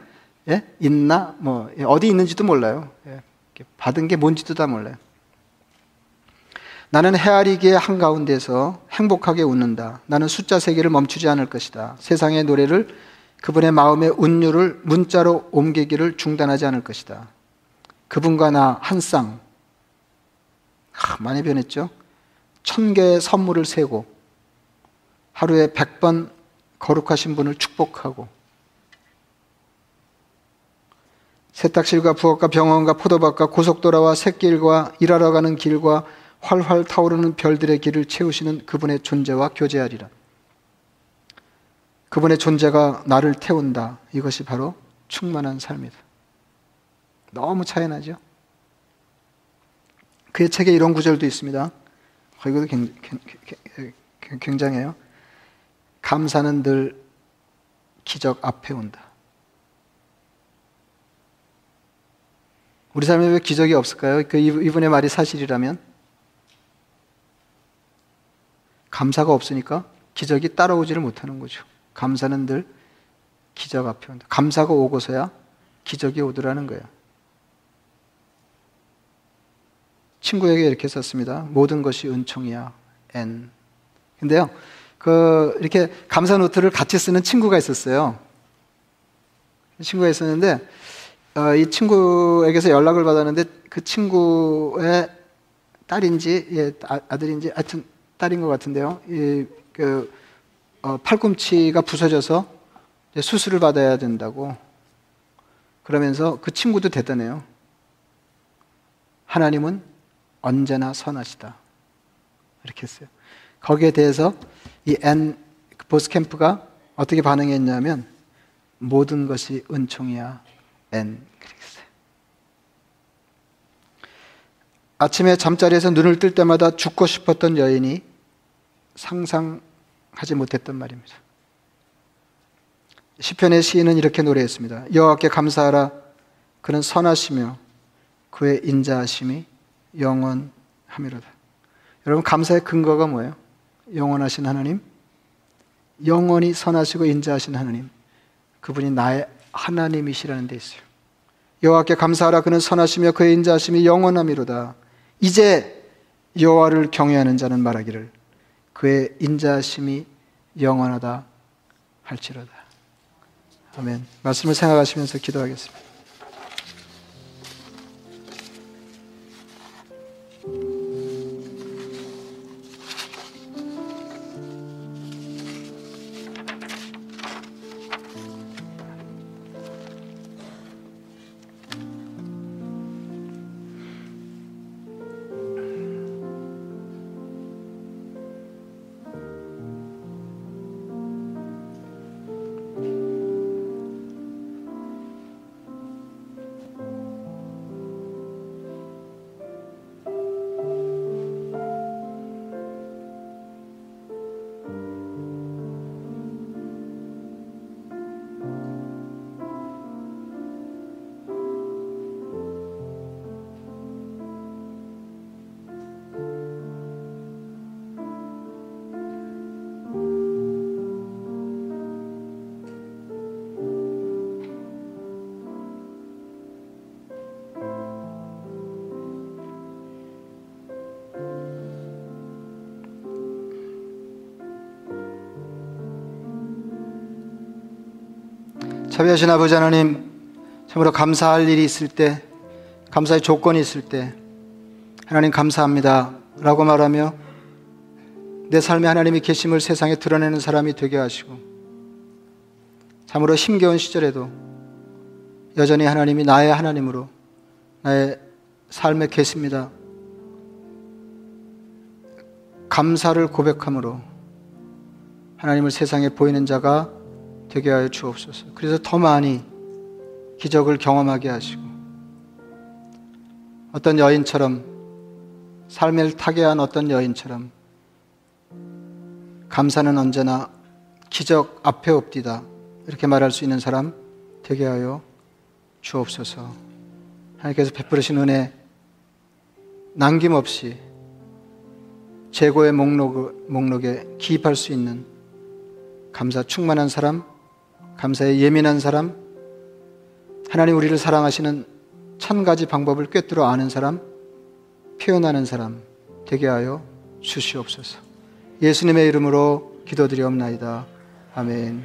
예? 0.48 0.64
있나? 0.80 1.34
뭐, 1.38 1.70
어디 1.86 2.08
있는지도 2.08 2.44
몰라요. 2.44 2.90
예. 3.06 3.20
받은 3.76 4.08
게 4.08 4.16
뭔지도 4.16 4.54
다 4.54 4.66
몰라요. 4.66 4.94
나는 6.90 7.16
헤아리기의 7.16 7.76
한가운데서 7.76 8.80
행복하게 8.92 9.42
웃는다. 9.42 10.00
나는 10.06 10.26
숫자 10.28 10.58
세계를 10.58 10.90
멈추지 10.90 11.28
않을 11.28 11.46
것이다. 11.46 11.96
세상의 11.98 12.44
노래를 12.44 12.88
그분의 13.42 13.72
마음의 13.72 14.14
운율을 14.16 14.80
문자로 14.84 15.48
옮기기를 15.52 16.16
중단하지 16.16 16.66
않을 16.66 16.82
것이다. 16.84 17.28
그분과 18.08 18.50
나 18.52 18.78
한 18.80 19.00
쌍. 19.00 19.38
아, 20.94 21.16
많이 21.20 21.42
변했죠? 21.42 21.90
천 22.62 22.94
개의 22.94 23.20
선물을 23.20 23.64
세고 23.64 24.06
하루에 25.32 25.72
백 25.72 26.00
번 26.00 26.30
거룩하신 26.78 27.34
분을 27.36 27.56
축복하고 27.56 28.28
세탁실과 31.58 32.12
부엌과 32.12 32.46
병원과 32.46 32.92
포도밭과 32.92 33.46
고속도로와 33.46 34.14
샛길과 34.14 34.92
일하러 35.00 35.32
가는 35.32 35.56
길과 35.56 36.06
활활 36.38 36.84
타오르는 36.84 37.34
별들의 37.34 37.80
길을 37.80 38.04
채우시는 38.04 38.64
그분의 38.64 39.00
존재와 39.00 39.50
교제하리라. 39.56 40.08
그분의 42.10 42.38
존재가 42.38 43.02
나를 43.06 43.34
태운다. 43.34 43.98
이것이 44.12 44.44
바로 44.44 44.76
충만한 45.08 45.58
삶이다. 45.58 45.96
너무 47.32 47.64
차이나죠? 47.64 48.18
그의 50.30 50.50
책에 50.50 50.72
이런 50.72 50.94
구절도 50.94 51.26
있습니다. 51.26 51.72
이것도 52.46 52.66
굉장해요. 54.38 54.94
감사는 56.02 56.62
늘 56.62 57.02
기적 58.04 58.38
앞에 58.42 58.74
온다. 58.74 59.07
우리 62.98 63.06
삶에 63.06 63.28
왜 63.28 63.38
기적이 63.38 63.74
없을까요? 63.74 64.24
그 64.26 64.38
이분의 64.38 64.88
말이 64.88 65.08
사실이라면 65.08 65.78
감사가 68.90 69.32
없으니까 69.32 69.84
기적이 70.14 70.56
따라오지를 70.56 71.00
못하는 71.00 71.38
거죠. 71.38 71.64
감사는 71.94 72.46
늘 72.46 72.66
기적 73.54 73.86
앞에 73.86 74.10
온다. 74.10 74.26
감사가 74.28 74.72
오고서야 74.72 75.30
기적이 75.84 76.22
오더라는 76.22 76.66
거예요. 76.66 76.82
친구에게 80.20 80.66
이렇게 80.66 80.88
썼습니다. 80.88 81.46
모든 81.50 81.82
것이 81.82 82.08
은총이야. 82.08 82.72
N. 83.14 83.48
근데요, 84.18 84.50
그, 84.98 85.56
이렇게 85.60 85.86
감사 86.08 86.36
노트를 86.36 86.70
같이 86.70 86.98
쓰는 86.98 87.22
친구가 87.22 87.58
있었어요. 87.58 88.18
친구가 89.80 90.08
있었는데, 90.08 90.66
어, 91.34 91.54
이 91.54 91.70
친구에게서 91.70 92.70
연락을 92.70 93.04
받았는데, 93.04 93.44
그 93.70 93.82
친구의 93.84 95.08
딸인지, 95.86 96.48
예, 96.52 96.72
아, 96.86 97.16
들인지 97.16 97.50
하여튼 97.54 97.84
딸인 98.16 98.40
것 98.40 98.48
같은데요. 98.48 99.00
이, 99.08 99.46
그, 99.72 100.12
어, 100.82 100.96
팔꿈치가 100.98 101.80
부서져서 101.80 102.46
수술을 103.20 103.60
받아야 103.60 103.96
된다고. 103.96 104.56
그러면서 105.82 106.38
그 106.40 106.50
친구도 106.50 106.88
대단해요. 106.88 107.42
하나님은 109.26 109.82
언제나 110.40 110.92
선하시다. 110.92 111.56
이렇게 112.64 112.82
했어요. 112.82 113.08
거기에 113.60 113.90
대해서 113.90 114.34
이 114.84 114.96
앤 115.02 115.36
보스캠프가 115.88 116.66
어떻게 116.96 117.22
반응했냐면 117.22 118.06
모든 118.78 119.26
것이 119.26 119.64
은총이야. 119.70 120.42
앤 120.92 121.24
그랬어요. 121.38 121.84
아침에 124.98 125.36
잠자리에서 125.36 125.90
눈을 125.90 126.18
뜰 126.18 126.34
때마다 126.34 126.76
죽고 126.76 127.06
싶었던 127.06 127.56
여인이 127.56 128.02
상상하지 128.96 130.34
못했던 130.34 130.76
말입니다. 130.76 131.14
시편의 133.20 133.62
시인은 133.62 133.96
이렇게 133.96 134.22
노래했습니다. 134.22 134.94
여호와께 134.94 135.28
감사하라. 135.28 135.92
그는 136.60 136.82
선하시며 136.82 137.58
그의 138.30 138.60
인자하심이 138.64 139.44
영원함이로다. 139.98 141.28
여러분 142.06 142.22
감사의 142.22 142.62
근거가 142.62 143.06
뭐예요? 143.06 143.34
영원하신 143.94 144.46
하나님, 144.46 144.80
영원히 146.06 146.52
선하시고 146.52 147.06
인자하신 147.06 147.56
하나님, 147.56 147.90
그분이 148.60 148.90
나의 148.90 149.28
하나님이시라는 149.58 150.46
데 150.46 150.56
있어요. 150.56 150.80
여호와께 151.62 151.96
감사하라 151.96 152.42
그는 152.42 152.60
선하시며 152.60 153.12
그의 153.12 153.34
인자하심이 153.34 153.84
영원함이로다. 153.84 154.74
이제 155.20 155.84
여호와를 156.38 156.90
경외하는 156.90 157.36
자는 157.36 157.60
말하기를 157.60 158.10
그의 158.72 159.10
인자하심이 159.18 160.06
영원하다 160.60 161.24
할지로다. 162.04 162.52
아멘. 163.76 164.06
말씀을 164.22 164.54
생각하시면서 164.54 165.18
기도하겠습니다. 165.18 165.87
자비하신 238.98 239.30
아버지 239.30 239.54
하나님, 239.54 240.10
참으로 240.66 240.90
감사할 240.90 241.48
일이 241.48 241.62
있을 241.62 241.86
때, 241.86 242.20
감사의 242.90 243.20
조건이 243.20 243.60
있을 243.60 243.82
때, 243.82 244.12
하나님 245.06 245.30
감사합니다. 245.30 246.16
라고 246.40 246.64
말하며 246.64 247.14
내 248.50 248.60
삶에 248.60 248.88
하나님이 248.88 249.20
계심을 249.20 249.60
세상에 249.60 249.94
드러내는 249.94 250.40
사람이 250.40 250.74
되게 250.74 250.96
하시고 250.96 251.32
참으로 253.06 253.36
힘겨운 253.36 253.78
시절에도 253.78 254.30
여전히 255.56 255.84
하나님이 255.84 256.24
나의 256.24 256.52
하나님으로 256.52 257.08
나의 257.82 258.18
삶에 258.68 259.06
계십니다. 259.06 259.70
감사를 262.68 263.24
고백함으로 263.28 264.00
하나님을 265.36 265.70
세상에 265.70 266.08
보이는 266.08 266.44
자가 266.46 266.97
되게 267.48 267.70
하여 267.70 267.88
주옵소서. 267.88 268.46
그래서 268.54 268.78
더 268.82 268.98
많이 268.98 269.42
기적을 270.38 270.78
경험하게 270.78 271.28
하시고 271.28 271.62
어떤 273.72 273.98
여인처럼 273.98 274.64
삶을 275.68 276.16
타게 276.16 276.42
한 276.42 276.60
어떤 276.60 276.90
여인처럼 276.90 277.50
감사는 279.48 279.96
언제나 279.96 280.50
기적 281.10 281.60
앞에 281.62 281.90
없디다. 281.90 282.42
이렇게 282.86 283.06
말할 283.06 283.30
수 283.30 283.44
있는 283.44 283.58
사람 283.60 283.94
되게 284.42 284.64
하여 284.64 285.02
주옵소서. 285.80 286.50
하나님께서 287.38 287.72
베푸르신 287.72 288.18
은혜 288.18 288.52
남김없이 289.94 290.76
재고의 292.30 292.72
목록, 292.72 293.50
목록에 293.50 294.06
기입할 294.18 294.54
수 294.54 294.72
있는 294.72 295.04
감사 296.12 296.42
충만한 296.42 296.88
사람, 296.88 297.24
감사에 297.98 298.38
예민한 298.38 298.78
사람, 298.78 299.16
하나님 300.48 300.76
우리를 300.76 300.96
사랑하시는 300.96 301.64
천 302.18 302.44
가지 302.44 302.64
방법을 302.64 303.06
꿰뚫어 303.10 303.44
아는 303.44 303.68
사람, 303.68 304.00
표현하는 305.02 305.44
사람 305.44 305.82
되게 306.24 306.46
하여 306.46 306.80
주시옵소서. 307.20 307.98
예수님의 308.62 309.08
이름으로 309.08 309.82
기도드리옵나이다. 309.84 310.86
아멘. 311.34 311.76